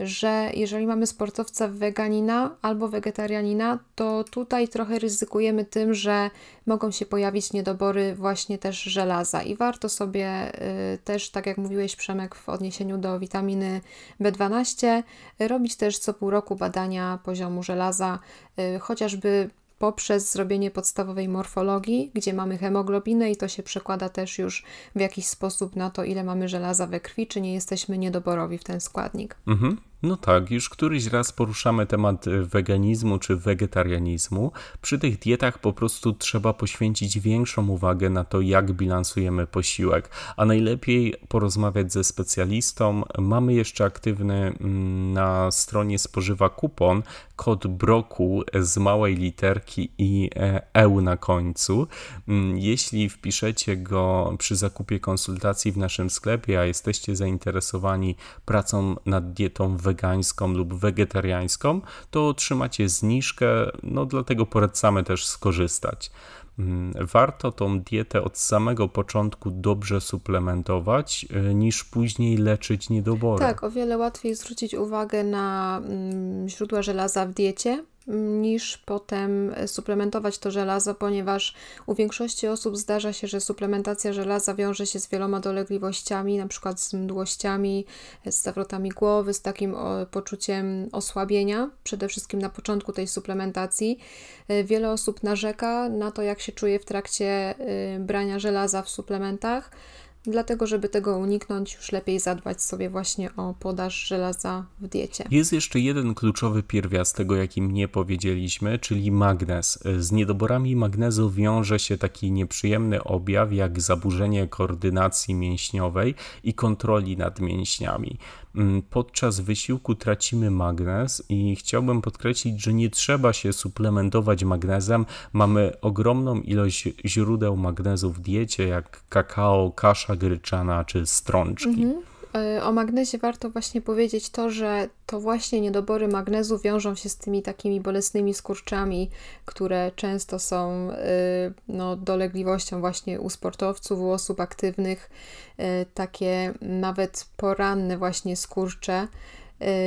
że 0.00 0.50
jeżeli 0.54 0.86
mamy 0.86 1.06
sportowca 1.06 1.68
weganina 1.68 2.56
albo 2.62 2.88
wegetarianina, 2.88 3.78
to 3.94 4.24
tutaj 4.24 4.68
trochę 4.68 4.98
ryzykujemy 4.98 5.64
tym, 5.64 5.94
że 5.94 6.30
mogą 6.66 6.90
się 6.90 7.06
pojawić 7.06 7.52
niedobory 7.52 8.14
właśnie 8.14 8.58
też 8.58 8.82
żelaza. 8.82 9.42
I 9.42 9.56
warto 9.56 9.88
sobie 9.88 10.52
y, 10.94 10.98
też, 10.98 11.30
tak 11.30 11.46
jak 11.46 11.58
mówiłeś 11.58 11.96
Przemek 11.96 12.34
w 12.34 12.48
odniesieniu 12.48 12.98
do 12.98 13.18
witaminy 13.18 13.80
B12, 14.20 15.02
robić 15.38 15.76
też 15.76 15.98
co 15.98 16.14
pół 16.14 16.30
roku 16.30 16.56
badania 16.56 17.18
poziomu 17.24 17.62
żelaza, 17.62 18.18
y, 18.58 18.78
chociażby 18.78 19.50
poprzez 19.82 20.32
zrobienie 20.32 20.70
podstawowej 20.70 21.28
morfologii, 21.28 22.10
gdzie 22.14 22.34
mamy 22.34 22.58
hemoglobinę 22.58 23.30
i 23.30 23.36
to 23.36 23.48
się 23.48 23.62
przekłada 23.62 24.08
też 24.08 24.38
już 24.38 24.64
w 24.96 25.00
jakiś 25.00 25.26
sposób 25.26 25.76
na 25.76 25.90
to, 25.90 26.04
ile 26.04 26.24
mamy 26.24 26.48
żelaza 26.48 26.86
we 26.86 27.00
krwi, 27.00 27.26
czy 27.26 27.40
nie 27.40 27.54
jesteśmy 27.54 27.98
niedoborowi 27.98 28.58
w 28.58 28.64
ten 28.64 28.80
składnik. 28.80 29.36
Mhm. 29.46 29.91
No 30.02 30.16
tak, 30.16 30.50
już 30.50 30.68
któryś 30.68 31.06
raz 31.06 31.32
poruszamy 31.32 31.86
temat 31.86 32.26
y, 32.26 32.44
weganizmu 32.46 33.18
czy 33.18 33.36
wegetarianizmu. 33.36 34.52
Przy 34.82 34.98
tych 34.98 35.18
dietach 35.18 35.58
po 35.58 35.72
prostu 35.72 36.12
trzeba 36.12 36.52
poświęcić 36.52 37.20
większą 37.20 37.68
uwagę 37.68 38.10
na 38.10 38.24
to, 38.24 38.40
jak 38.40 38.72
bilansujemy 38.72 39.46
posiłek, 39.46 40.10
a 40.36 40.44
najlepiej 40.44 41.14
porozmawiać 41.28 41.92
ze 41.92 42.04
specjalistą. 42.04 43.02
Mamy 43.18 43.54
jeszcze 43.54 43.84
aktywny 43.84 44.34
mm, 44.60 45.12
na 45.12 45.50
stronie 45.50 45.98
spożywa 45.98 46.48
kupon 46.48 47.02
kod 47.36 47.66
broku 47.66 48.42
z 48.54 48.78
małej 48.78 49.16
literki 49.16 49.90
i 49.98 50.30
EU 50.74 51.00
na 51.00 51.16
końcu. 51.16 51.86
Mm, 52.28 52.58
jeśli 52.58 53.08
wpiszecie 53.08 53.76
go 53.76 54.34
przy 54.38 54.56
zakupie 54.56 55.00
konsultacji 55.00 55.72
w 55.72 55.78
naszym 55.78 56.10
sklepie, 56.10 56.60
a 56.60 56.64
jesteście 56.64 57.16
zainteresowani 57.16 58.16
pracą 58.44 58.96
nad 59.06 59.32
dietą 59.32 59.76
wegetariańską, 59.76 59.91
wegańską 59.92 60.52
lub 60.52 60.74
wegetariańską, 60.74 61.80
to 62.10 62.28
otrzymacie 62.28 62.88
zniżkę, 62.88 63.46
no 63.82 64.06
dlatego 64.06 64.46
polecamy 64.46 65.04
też 65.04 65.26
skorzystać. 65.26 66.10
Mm, 66.58 66.92
warto 67.06 67.52
tą 67.52 67.80
dietę 67.80 68.22
od 68.22 68.38
samego 68.38 68.88
początku 68.88 69.50
dobrze 69.50 70.00
suplementować, 70.00 71.26
y, 71.50 71.54
niż 71.54 71.84
później 71.84 72.36
leczyć 72.36 72.90
niedobory. 72.90 73.44
Tak, 73.44 73.64
o 73.64 73.70
wiele 73.70 73.98
łatwiej 73.98 74.34
zwrócić 74.34 74.74
uwagę 74.74 75.24
na 75.24 75.80
mm, 75.84 76.48
źródła 76.48 76.82
żelaza 76.82 77.26
w 77.26 77.32
diecie, 77.32 77.84
niż 78.06 78.78
potem 78.78 79.54
suplementować 79.66 80.38
to 80.38 80.50
żelazo, 80.50 80.94
ponieważ 80.94 81.54
u 81.86 81.94
większości 81.94 82.48
osób 82.48 82.76
zdarza 82.76 83.12
się, 83.12 83.26
że 83.26 83.40
suplementacja 83.40 84.12
żelaza 84.12 84.54
wiąże 84.54 84.86
się 84.86 85.00
z 85.00 85.08
wieloma 85.08 85.40
dolegliwościami, 85.40 86.38
na 86.38 86.48
przykład 86.48 86.80
z 86.80 86.92
mdłościami, 86.92 87.84
z 88.26 88.42
zawrotami 88.42 88.90
głowy, 88.90 89.34
z 89.34 89.42
takim 89.42 89.76
poczuciem 90.10 90.88
osłabienia, 90.92 91.70
przede 91.84 92.08
wszystkim 92.08 92.40
na 92.40 92.48
początku 92.48 92.92
tej 92.92 93.06
suplementacji. 93.06 93.98
E, 94.48 94.64
wiele 94.64 94.90
osób 94.90 95.22
narzeka 95.22 95.88
na 95.88 96.10
to, 96.10 96.22
jak 96.22 96.40
się 96.40 96.52
czuje 96.52 96.78
w 96.78 96.84
trakcie 96.84 97.26
e, 97.26 97.54
brania 97.98 98.38
żelaza 98.38 98.82
w 98.82 98.88
suplementach. 98.88 99.70
Dlatego, 100.26 100.66
żeby 100.66 100.88
tego 100.88 101.18
uniknąć, 101.18 101.74
już 101.74 101.92
lepiej 101.92 102.20
zadbać 102.20 102.62
sobie 102.62 102.90
właśnie 102.90 103.36
o 103.36 103.54
podaż 103.60 104.06
żelaza 104.06 104.66
w 104.80 104.88
diecie. 104.88 105.24
Jest 105.30 105.52
jeszcze 105.52 105.80
jeden 105.80 106.14
kluczowy 106.14 106.62
pierwiastek, 106.62 107.32
o 107.32 107.34
jakim 107.34 107.70
nie 107.70 107.88
powiedzieliśmy, 107.88 108.78
czyli 108.78 109.10
magnez. 109.10 109.78
Z 109.98 110.12
niedoborami 110.12 110.76
magnezu 110.76 111.30
wiąże 111.30 111.78
się 111.78 111.98
taki 111.98 112.32
nieprzyjemny 112.32 113.04
objaw, 113.04 113.52
jak 113.52 113.80
zaburzenie 113.80 114.48
koordynacji 114.48 115.34
mięśniowej 115.34 116.14
i 116.44 116.54
kontroli 116.54 117.16
nad 117.16 117.40
mięśniami. 117.40 118.18
Mm, 118.56 118.82
podczas 118.82 119.40
wysiłku 119.40 119.94
tracimy 119.94 120.50
magnez 120.50 121.22
i 121.28 121.56
chciałbym 121.56 122.02
podkreślić, 122.02 122.62
że 122.62 122.72
nie 122.72 122.90
trzeba 122.90 123.32
się 123.32 123.52
suplementować 123.52 124.44
magnezem. 124.44 125.06
Mamy 125.32 125.72
ogromną 125.80 126.40
ilość 126.40 126.88
źródeł 127.04 127.56
magnezu 127.56 128.12
w 128.12 128.20
diecie, 128.20 128.68
jak 128.68 129.08
kakao, 129.08 129.70
kasza 129.70 130.11
gryczana 130.16 130.84
czy 130.84 131.06
strączki. 131.06 131.82
Mhm. 131.82 132.02
E, 132.34 132.64
o 132.64 132.72
magnezie 132.72 133.18
warto 133.18 133.50
właśnie 133.50 133.80
powiedzieć 133.80 134.30
to, 134.30 134.50
że 134.50 134.88
to 135.06 135.20
właśnie 135.20 135.60
niedobory 135.60 136.08
magnezu 136.08 136.58
wiążą 136.58 136.94
się 136.94 137.08
z 137.08 137.16
tymi 137.16 137.42
takimi 137.42 137.80
bolesnymi 137.80 138.34
skurczami, 138.34 139.10
które 139.44 139.90
często 139.96 140.38
są 140.38 140.90
e, 140.90 141.04
no, 141.68 141.96
dolegliwością 141.96 142.80
właśnie 142.80 143.20
u 143.20 143.30
sportowców, 143.30 144.00
u 144.00 144.10
osób 144.10 144.40
aktywnych, 144.40 145.10
e, 145.58 145.84
takie 145.84 146.54
nawet 146.60 147.26
poranne 147.36 147.98
właśnie 147.98 148.36
skurcze 148.36 149.08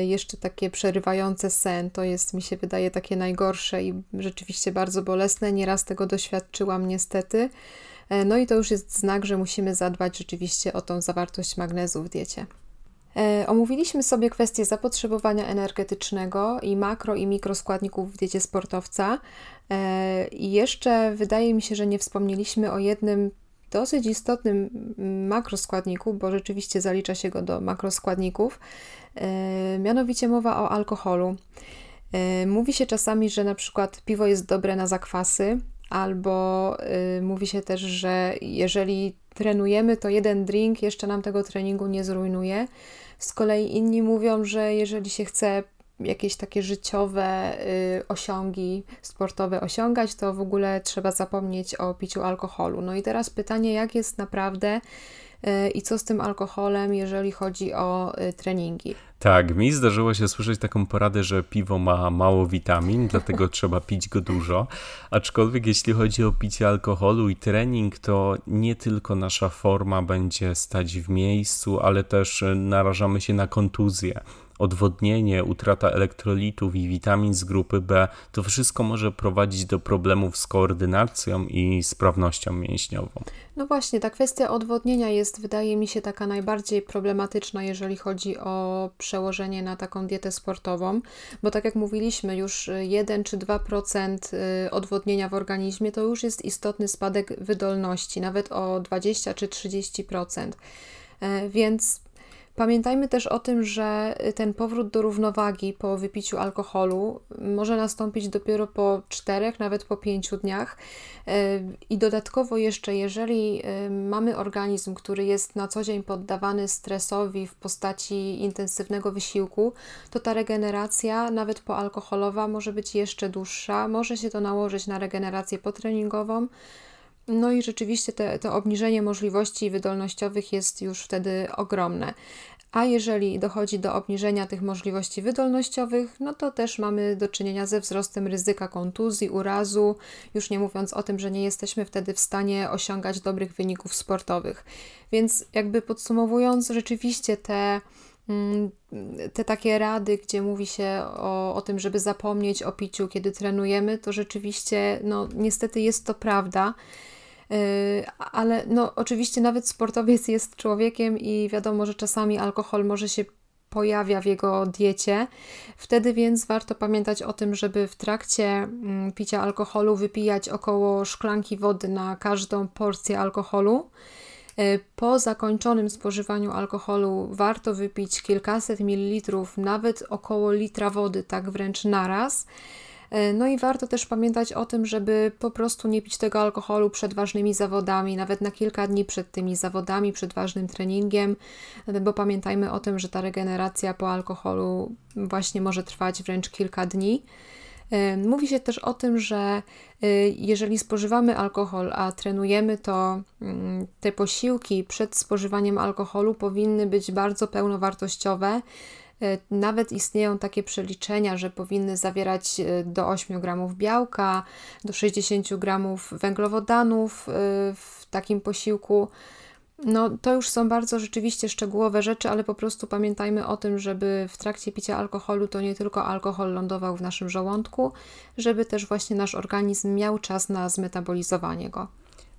jeszcze 0.01 0.37
takie 0.37 0.69
przerywające 0.69 1.49
sen. 1.49 1.89
To 1.89 2.03
jest, 2.03 2.33
mi 2.33 2.41
się 2.41 2.57
wydaje, 2.57 2.91
takie 2.91 3.15
najgorsze 3.15 3.83
i 3.83 4.03
rzeczywiście 4.13 4.71
bardzo 4.71 5.01
bolesne. 5.01 5.51
Nieraz 5.51 5.83
tego 5.83 6.05
doświadczyłam 6.05 6.87
niestety. 6.87 7.49
E, 8.09 8.25
no 8.25 8.37
i 8.37 8.47
to 8.47 8.55
już 8.55 8.71
jest 8.71 8.99
znak, 8.99 9.25
że 9.25 9.37
musimy 9.37 9.75
zadbać 9.75 10.17
rzeczywiście 10.17 10.73
o 10.73 10.81
tą 10.81 11.01
zawartość 11.01 11.57
magnezu 11.57 12.03
w 12.03 12.09
diecie. 12.09 12.45
E, 13.17 13.45
omówiliśmy 13.47 14.03
sobie 14.03 14.29
kwestię 14.29 14.65
zapotrzebowania 14.65 15.47
energetycznego 15.47 16.59
i 16.61 16.75
makro 16.75 17.15
i 17.15 17.27
mikroskładników 17.27 18.13
w 18.13 18.17
diecie 18.17 18.39
sportowca. 18.39 19.19
E, 19.71 20.27
I 20.27 20.51
jeszcze 20.51 21.15
wydaje 21.15 21.53
mi 21.53 21.61
się, 21.61 21.75
że 21.75 21.87
nie 21.87 21.99
wspomnieliśmy 21.99 22.71
o 22.71 22.79
jednym 22.79 23.31
dosyć 23.71 24.05
istotnym 24.05 24.69
makroskładniku, 25.27 26.13
bo 26.13 26.31
rzeczywiście 26.31 26.81
zalicza 26.81 27.15
się 27.15 27.29
go 27.29 27.41
do 27.41 27.61
makroskładników. 27.61 28.59
Mianowicie 29.79 30.27
mowa 30.27 30.61
o 30.61 30.71
alkoholu. 30.71 31.35
Mówi 32.47 32.73
się 32.73 32.85
czasami, 32.85 33.29
że 33.29 33.43
na 33.43 33.55
przykład 33.55 34.01
piwo 34.01 34.25
jest 34.25 34.45
dobre 34.45 34.75
na 34.75 34.87
zakwasy, 34.87 35.59
albo 35.89 36.77
y, 37.17 37.21
mówi 37.21 37.47
się 37.47 37.61
też, 37.61 37.81
że 37.81 38.33
jeżeli 38.41 39.15
trenujemy, 39.33 39.97
to 39.97 40.09
jeden 40.09 40.45
drink 40.45 40.83
jeszcze 40.83 41.07
nam 41.07 41.21
tego 41.21 41.43
treningu 41.43 41.87
nie 41.87 42.03
zrujnuje. 42.03 42.67
Z 43.17 43.33
kolei 43.33 43.75
inni 43.75 44.01
mówią, 44.01 44.45
że 44.45 44.73
jeżeli 44.73 45.09
się 45.09 45.25
chce 45.25 45.63
jakieś 45.99 46.35
takie 46.35 46.63
życiowe 46.63 47.57
y, 47.99 48.07
osiągi 48.07 48.83
sportowe 49.01 49.61
osiągać, 49.61 50.15
to 50.15 50.33
w 50.33 50.41
ogóle 50.41 50.81
trzeba 50.81 51.11
zapomnieć 51.11 51.75
o 51.75 51.93
piciu 51.93 52.23
alkoholu. 52.23 52.81
No 52.81 52.95
i 52.95 53.01
teraz 53.01 53.29
pytanie, 53.29 53.73
jak 53.73 53.95
jest 53.95 54.17
naprawdę 54.17 54.81
y, 55.47 55.69
i 55.69 55.81
co 55.81 55.97
z 55.97 56.03
tym 56.03 56.21
alkoholem, 56.21 56.93
jeżeli 56.93 57.31
chodzi 57.31 57.73
o 57.73 58.19
y, 58.21 58.33
treningi? 58.33 58.95
Tak, 59.25 59.55
mi 59.55 59.71
zdarzyło 59.71 60.13
się 60.13 60.27
słyszeć 60.27 60.59
taką 60.59 60.85
poradę, 60.85 61.23
że 61.23 61.43
piwo 61.43 61.79
ma 61.79 62.09
mało 62.09 62.47
witamin, 62.47 63.07
dlatego 63.11 63.47
trzeba 63.47 63.81
pić 63.81 64.09
go 64.09 64.21
dużo. 64.21 64.67
Aczkolwiek 65.11 65.67
jeśli 65.67 65.93
chodzi 65.93 66.23
o 66.23 66.31
picie 66.31 66.67
alkoholu 66.67 67.29
i 67.29 67.35
trening, 67.35 67.99
to 67.99 68.35
nie 68.47 68.75
tylko 68.75 69.15
nasza 69.15 69.49
forma 69.49 70.01
będzie 70.01 70.55
stać 70.55 70.97
w 70.97 71.09
miejscu, 71.09 71.79
ale 71.79 72.03
też 72.03 72.43
narażamy 72.55 73.21
się 73.21 73.33
na 73.33 73.47
kontuzję 73.47 74.21
odwodnienie, 74.59 75.43
utrata 75.43 75.89
elektrolitów 75.89 76.75
i 76.75 76.87
witamin 76.87 77.33
z 77.33 77.43
grupy 77.43 77.81
B, 77.81 78.07
to 78.31 78.43
wszystko 78.43 78.83
może 78.83 79.11
prowadzić 79.11 79.65
do 79.65 79.79
problemów 79.79 80.37
z 80.37 80.47
koordynacją 80.47 81.45
i 81.45 81.83
sprawnością 81.83 82.53
mięśniową. 82.53 83.09
No 83.55 83.67
właśnie, 83.67 83.99
ta 83.99 84.09
kwestia 84.09 84.49
odwodnienia 84.49 85.09
jest, 85.09 85.41
wydaje 85.41 85.77
mi 85.77 85.87
się, 85.87 86.01
taka 86.01 86.27
najbardziej 86.27 86.81
problematyczna, 86.81 87.63
jeżeli 87.63 87.97
chodzi 87.97 88.37
o 88.37 88.89
przełożenie 88.97 89.63
na 89.63 89.75
taką 89.75 90.07
dietę 90.07 90.31
sportową, 90.31 91.01
bo 91.43 91.51
tak 91.51 91.65
jak 91.65 91.75
mówiliśmy, 91.75 92.37
już 92.37 92.69
1 92.81 93.23
czy 93.23 93.37
2% 93.37 94.17
y, 94.65 94.71
odwodnienia 94.71 95.29
w 95.29 95.33
organizmie 95.33 95.91
to 95.91 96.01
już 96.01 96.23
jest 96.23 96.45
istotny 96.45 96.87
spadek 96.87 97.33
wydolności, 97.43 98.21
nawet 98.21 98.51
o 98.51 98.79
20 98.79 99.33
czy 99.33 99.47
30%. 99.47 100.51
E, 101.19 101.49
więc 101.49 102.04
Pamiętajmy 102.55 103.07
też 103.07 103.27
o 103.27 103.39
tym, 103.39 103.63
że 103.63 104.15
ten 104.35 104.53
powrót 104.53 104.89
do 104.89 105.01
równowagi 105.01 105.73
po 105.73 105.97
wypiciu 105.97 106.37
alkoholu 106.37 107.19
może 107.41 107.77
nastąpić 107.77 108.29
dopiero 108.29 108.67
po 108.67 109.01
czterech, 109.09 109.59
nawet 109.59 109.85
po 109.85 109.97
pięciu 109.97 110.37
dniach. 110.37 110.77
E, 111.27 111.59
I 111.89 111.97
dodatkowo 111.97 112.57
jeszcze, 112.57 112.95
jeżeli 112.95 113.63
mamy 113.89 114.37
organizm, 114.37 114.93
który 114.93 115.25
jest 115.25 115.55
na 115.55 115.67
co 115.67 115.83
dzień 115.83 116.03
poddawany 116.03 116.67
stresowi 116.67 117.47
w 117.47 117.55
postaci 117.55 118.41
intensywnego 118.41 119.11
wysiłku, 119.11 119.73
to 120.11 120.19
ta 120.19 120.33
regeneracja, 120.33 121.31
nawet 121.31 121.59
poalkoholowa, 121.59 122.47
może 122.47 122.73
być 122.73 122.95
jeszcze 122.95 123.29
dłuższa. 123.29 123.87
Może 123.87 124.17
się 124.17 124.29
to 124.29 124.41
nałożyć 124.41 124.87
na 124.87 124.99
regenerację 124.99 125.57
potreningową. 125.57 126.47
No 127.27 127.51
i 127.51 127.61
rzeczywiście 127.61 128.13
te, 128.13 128.39
to 128.39 128.55
obniżenie 128.55 129.01
możliwości 129.01 129.69
wydolnościowych 129.69 130.53
jest 130.53 130.81
już 130.81 131.01
wtedy 131.01 131.47
ogromne. 131.55 132.13
A 132.75 132.85
jeżeli 132.85 133.39
dochodzi 133.39 133.79
do 133.79 133.93
obniżenia 133.93 134.47
tych 134.47 134.61
możliwości 134.61 135.21
wydolnościowych, 135.21 136.19
no 136.19 136.33
to 136.33 136.51
też 136.51 136.79
mamy 136.79 137.15
do 137.15 137.27
czynienia 137.27 137.65
ze 137.65 137.79
wzrostem 137.79 138.27
ryzyka 138.27 138.67
kontuzji, 138.67 139.29
urazu, 139.29 139.95
już 140.33 140.49
nie 140.49 140.59
mówiąc 140.59 140.93
o 140.93 141.03
tym, 141.03 141.19
że 141.19 141.31
nie 141.31 141.43
jesteśmy 141.43 141.85
wtedy 141.85 142.13
w 142.13 142.19
stanie 142.19 142.69
osiągać 142.69 143.21
dobrych 143.21 143.53
wyników 143.53 143.95
sportowych. 143.95 144.65
Więc 145.11 145.45
jakby 145.53 145.81
podsumowując, 145.81 146.69
rzeczywiście 146.69 147.37
te 147.37 147.81
mm, 148.29 148.71
te 149.33 149.45
takie 149.45 149.79
rady, 149.79 150.17
gdzie 150.17 150.41
mówi 150.41 150.65
się 150.65 151.01
o, 151.17 151.55
o 151.55 151.61
tym, 151.61 151.79
żeby 151.79 151.99
zapomnieć 151.99 152.63
o 152.63 152.71
piciu, 152.71 153.07
kiedy 153.07 153.31
trenujemy, 153.31 153.97
to 153.97 154.11
rzeczywiście, 154.11 154.99
no 155.03 155.27
niestety 155.33 155.81
jest 155.81 156.05
to 156.05 156.13
prawda. 156.13 156.73
Yy, 157.49 157.57
ale 158.31 158.65
no, 158.67 158.95
oczywiście 158.95 159.41
nawet 159.41 159.67
sportowiec 159.67 160.27
jest 160.27 160.55
człowiekiem 160.55 161.17
i 161.17 161.49
wiadomo, 161.51 161.85
że 161.85 161.93
czasami 161.93 162.37
alkohol 162.37 162.85
może 162.85 163.09
się 163.09 163.25
pojawia 163.69 164.21
w 164.21 164.25
jego 164.25 164.65
diecie. 164.65 165.27
Wtedy 165.77 166.13
więc 166.13 166.45
warto 166.45 166.75
pamiętać 166.75 167.21
o 167.21 167.33
tym, 167.33 167.55
żeby 167.55 167.87
w 167.87 167.95
trakcie 167.95 168.45
mm, 168.47 169.11
picia 169.11 169.41
alkoholu 169.41 169.95
wypijać 169.95 170.49
około 170.49 171.05
szklanki 171.05 171.57
wody 171.57 171.87
na 171.87 172.15
każdą 172.15 172.67
porcję 172.67 173.19
alkoholu. 173.19 173.89
Yy, 174.57 174.79
po 174.95 175.19
zakończonym 175.19 175.89
spożywaniu 175.89 176.51
alkoholu 176.51 177.27
warto 177.31 177.73
wypić 177.73 178.21
kilkaset 178.21 178.79
mililitrów, 178.79 179.57
nawet 179.57 180.03
około 180.09 180.51
litra 180.51 180.89
wody, 180.89 181.23
tak 181.23 181.49
wręcz 181.49 181.83
naraz. 181.83 182.45
E, 182.45 182.47
no 183.33 183.47
i 183.47 183.57
warto 183.57 183.87
też 183.87 184.05
pamiętać 184.05 184.53
o 184.53 184.65
tym, 184.65 184.85
żeby 184.85 185.31
po 185.39 185.51
prostu 185.51 185.87
nie 185.87 186.01
pić 186.01 186.17
tego 186.17 186.41
alkoholu 186.41 186.89
przed 186.89 187.13
ważnymi 187.13 187.53
zawodami, 187.53 188.15
nawet 188.15 188.41
na 188.41 188.51
kilka 188.51 188.87
dni 188.87 189.05
przed 189.05 189.31
tymi 189.31 189.55
zawodami, 189.55 190.13
przed 190.13 190.33
ważnym 190.33 190.67
treningiem, 190.67 191.35
bo 192.01 192.13
pamiętajmy 192.13 192.71
o 192.71 192.79
tym, 192.79 192.99
że 192.99 193.09
ta 193.09 193.21
regeneracja 193.21 193.93
po 193.93 194.11
alkoholu 194.11 194.95
właśnie 195.15 195.61
może 195.61 195.83
trwać 195.83 196.23
wręcz 196.23 196.49
kilka 196.49 196.85
dni. 196.85 197.23
E, 197.91 198.17
mówi 198.17 198.47
się 198.47 198.59
też 198.59 198.77
o 198.77 198.93
tym, 198.93 199.19
że 199.19 199.37
e, 200.01 200.07
jeżeli 200.29 200.77
spożywamy 200.77 201.37
alkohol, 201.37 201.91
a 201.93 202.11
trenujemy, 202.11 202.77
to 202.77 203.21
mm, 203.41 203.87
te 203.99 204.11
posiłki 204.11 204.83
przed 204.83 205.15
spożywaniem 205.15 205.77
alkoholu 205.77 206.33
powinny 206.33 206.85
być 206.85 207.11
bardzo 207.11 207.47
pełnowartościowe, 207.47 208.61
E, 208.61 208.61
nawet 209.51 209.91
istnieją 209.91 210.37
takie 210.37 210.63
przeliczenia, 210.63 211.37
że 211.37 211.49
powinny 211.49 211.97
zawierać 211.97 212.59
e, 212.59 212.83
do 212.83 213.07
8 213.07 213.41
gramów 213.41 213.75
białka, 213.75 214.43
do 214.83 214.93
60 214.93 215.55
gramów 215.55 216.13
węglowodanów 216.21 217.29
e, 217.29 217.31
w 217.75 218.05
takim 218.09 218.41
posiłku. 218.41 219.07
No, 219.85 220.09
to 220.21 220.33
już 220.33 220.49
są 220.49 220.69
bardzo 220.69 220.99
rzeczywiście 220.99 221.49
szczegółowe 221.49 222.01
rzeczy, 222.01 222.29
ale 222.29 222.43
po 222.43 222.55
prostu 222.55 222.87
pamiętajmy 222.87 223.47
o 223.47 223.57
tym, 223.57 223.79
żeby 223.79 224.25
w 224.29 224.37
trakcie 224.37 224.71
picia 224.71 224.97
alkoholu 224.97 225.47
to 225.47 225.61
nie 225.61 225.75
tylko 225.75 226.05
alkohol 226.05 226.53
lądował 226.53 226.97
w 226.97 227.01
naszym 227.01 227.29
żołądku, 227.29 227.91
żeby 228.37 228.65
też 228.65 228.85
właśnie 228.85 229.15
nasz 229.15 229.35
organizm 229.35 229.95
miał 229.95 230.19
czas 230.19 230.49
na 230.49 230.69
zmetabolizowanie 230.69 231.69
go. 231.69 231.87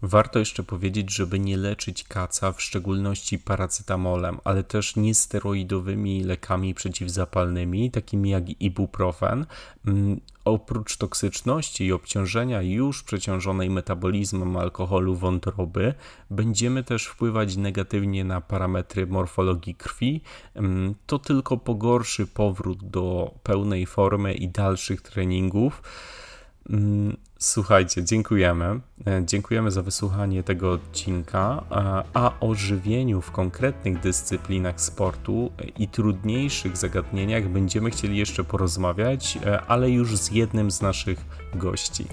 Warto 0.02 0.38
jeszcze 0.38 0.62
powiedzieć, 0.62 1.12
żeby 1.12 1.38
nie 1.38 1.56
leczyć 1.56 2.04
kaca, 2.04 2.52
w 2.52 2.62
szczególności 2.62 3.38
paracetamolem, 3.38 4.38
ale 4.44 4.64
też 4.64 4.96
niesteroidowymi 4.96 6.24
lekami 6.24 6.74
przeciwzapalnymi, 6.74 7.90
takimi 7.90 8.30
jak 8.30 8.60
ibuprofen. 8.60 9.46
Mm, 9.86 10.20
oprócz 10.44 10.96
toksyczności 10.96 11.84
i 11.84 11.92
obciążenia 11.92 12.62
już 12.62 13.02
przeciążonej 13.02 13.70
metabolizmem 13.70 14.56
alkoholu 14.56 15.14
wątroby, 15.14 15.94
będziemy 16.30 16.84
też 16.84 17.06
wpływać 17.06 17.56
negatywnie 17.56 18.24
na 18.24 18.40
parametry 18.40 19.06
morfologii 19.06 19.74
krwi. 19.74 20.20
Mm, 20.54 20.94
to 21.06 21.18
tylko 21.18 21.56
pogorszy 21.56 22.26
powrót 22.26 22.90
do 22.90 23.34
pełnej 23.42 23.86
formy 23.86 24.34
i 24.34 24.48
dalszych 24.48 25.02
treningów. 25.02 25.82
Słuchajcie, 27.38 28.04
dziękujemy. 28.04 28.80
E, 29.06 29.22
dziękujemy 29.24 29.70
za 29.70 29.82
wysłuchanie 29.82 30.42
tego 30.42 30.72
odcinka. 30.72 31.64
A 32.14 32.32
o 32.40 32.54
żywieniu 32.54 33.20
w 33.20 33.30
konkretnych 33.30 34.00
dyscyplinach 34.00 34.80
sportu 34.80 35.50
i 35.78 35.88
trudniejszych 35.88 36.76
zagadnieniach 36.76 37.48
będziemy 37.48 37.90
chcieli 37.90 38.16
jeszcze 38.16 38.44
porozmawiać, 38.44 39.38
e, 39.46 39.60
ale 39.60 39.90
już 39.90 40.16
z 40.16 40.30
jednym 40.30 40.70
z 40.70 40.80
naszych 40.82 41.24
gości. 41.54 42.06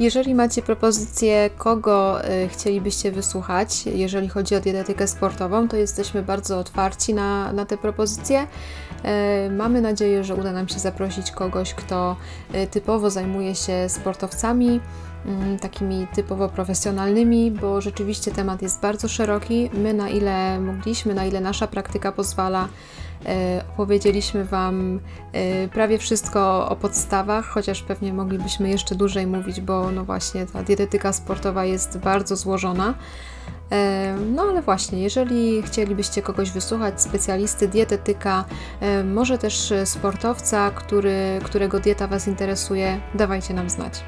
Jeżeli 0.00 0.34
macie 0.34 0.62
propozycję, 0.62 1.50
kogo 1.58 2.24
y, 2.28 2.48
chcielibyście 2.48 3.12
wysłuchać, 3.12 3.86
jeżeli 3.86 4.28
chodzi 4.28 4.56
o 4.56 4.60
dietetykę 4.60 5.06
sportową, 5.08 5.68
to 5.68 5.76
jesteśmy 5.76 6.22
bardzo 6.22 6.58
otwarci 6.58 7.14
na, 7.14 7.52
na 7.52 7.66
te 7.66 7.76
propozycje. 7.76 8.46
Y, 9.46 9.50
mamy 9.50 9.80
nadzieję, 9.80 10.24
że 10.24 10.34
uda 10.34 10.52
nam 10.52 10.68
się 10.68 10.78
zaprosić 10.78 11.30
kogoś, 11.30 11.74
kto 11.74 12.16
y, 12.54 12.66
typowo 12.66 13.10
zajmuje 13.10 13.54
się 13.54 13.88
sportowcami, 13.88 14.80
mm, 15.26 15.58
takimi 15.58 16.06
typowo 16.14 16.48
profesjonalnymi, 16.48 17.50
bo 17.50 17.80
rzeczywiście 17.80 18.30
temat 18.30 18.62
jest 18.62 18.80
bardzo 18.80 19.08
szeroki. 19.08 19.70
My, 19.74 19.94
na 19.94 20.08
ile 20.08 20.60
mogliśmy, 20.60 21.14
na 21.14 21.24
ile 21.24 21.40
nasza 21.40 21.66
praktyka 21.66 22.12
pozwala, 22.12 22.68
opowiedzieliśmy 23.72 24.44
Wam 24.44 25.00
e, 25.32 25.68
prawie 25.68 25.98
wszystko 25.98 26.68
o 26.68 26.76
podstawach, 26.76 27.46
chociaż 27.46 27.82
pewnie 27.82 28.12
moglibyśmy 28.12 28.68
jeszcze 28.68 28.94
dłużej 28.94 29.26
mówić, 29.26 29.60
bo 29.60 29.90
no 29.90 30.04
właśnie 30.04 30.46
ta 30.46 30.62
dietetyka 30.62 31.12
sportowa 31.12 31.64
jest 31.64 31.98
bardzo 31.98 32.36
złożona. 32.36 32.94
E, 33.72 34.16
no 34.34 34.42
ale 34.42 34.62
właśnie, 34.62 35.02
jeżeli 35.02 35.62
chcielibyście 35.62 36.22
kogoś 36.22 36.50
wysłuchać, 36.50 37.02
specjalisty, 37.02 37.68
dietetyka, 37.68 38.44
może 39.04 39.38
też 39.38 39.72
sportowca, 39.84 40.70
który, 40.70 41.40
którego 41.44 41.80
dieta 41.80 42.06
Was 42.06 42.28
interesuje, 42.28 43.00
dawajcie 43.14 43.54
nam 43.54 43.70
znać. 43.70 44.04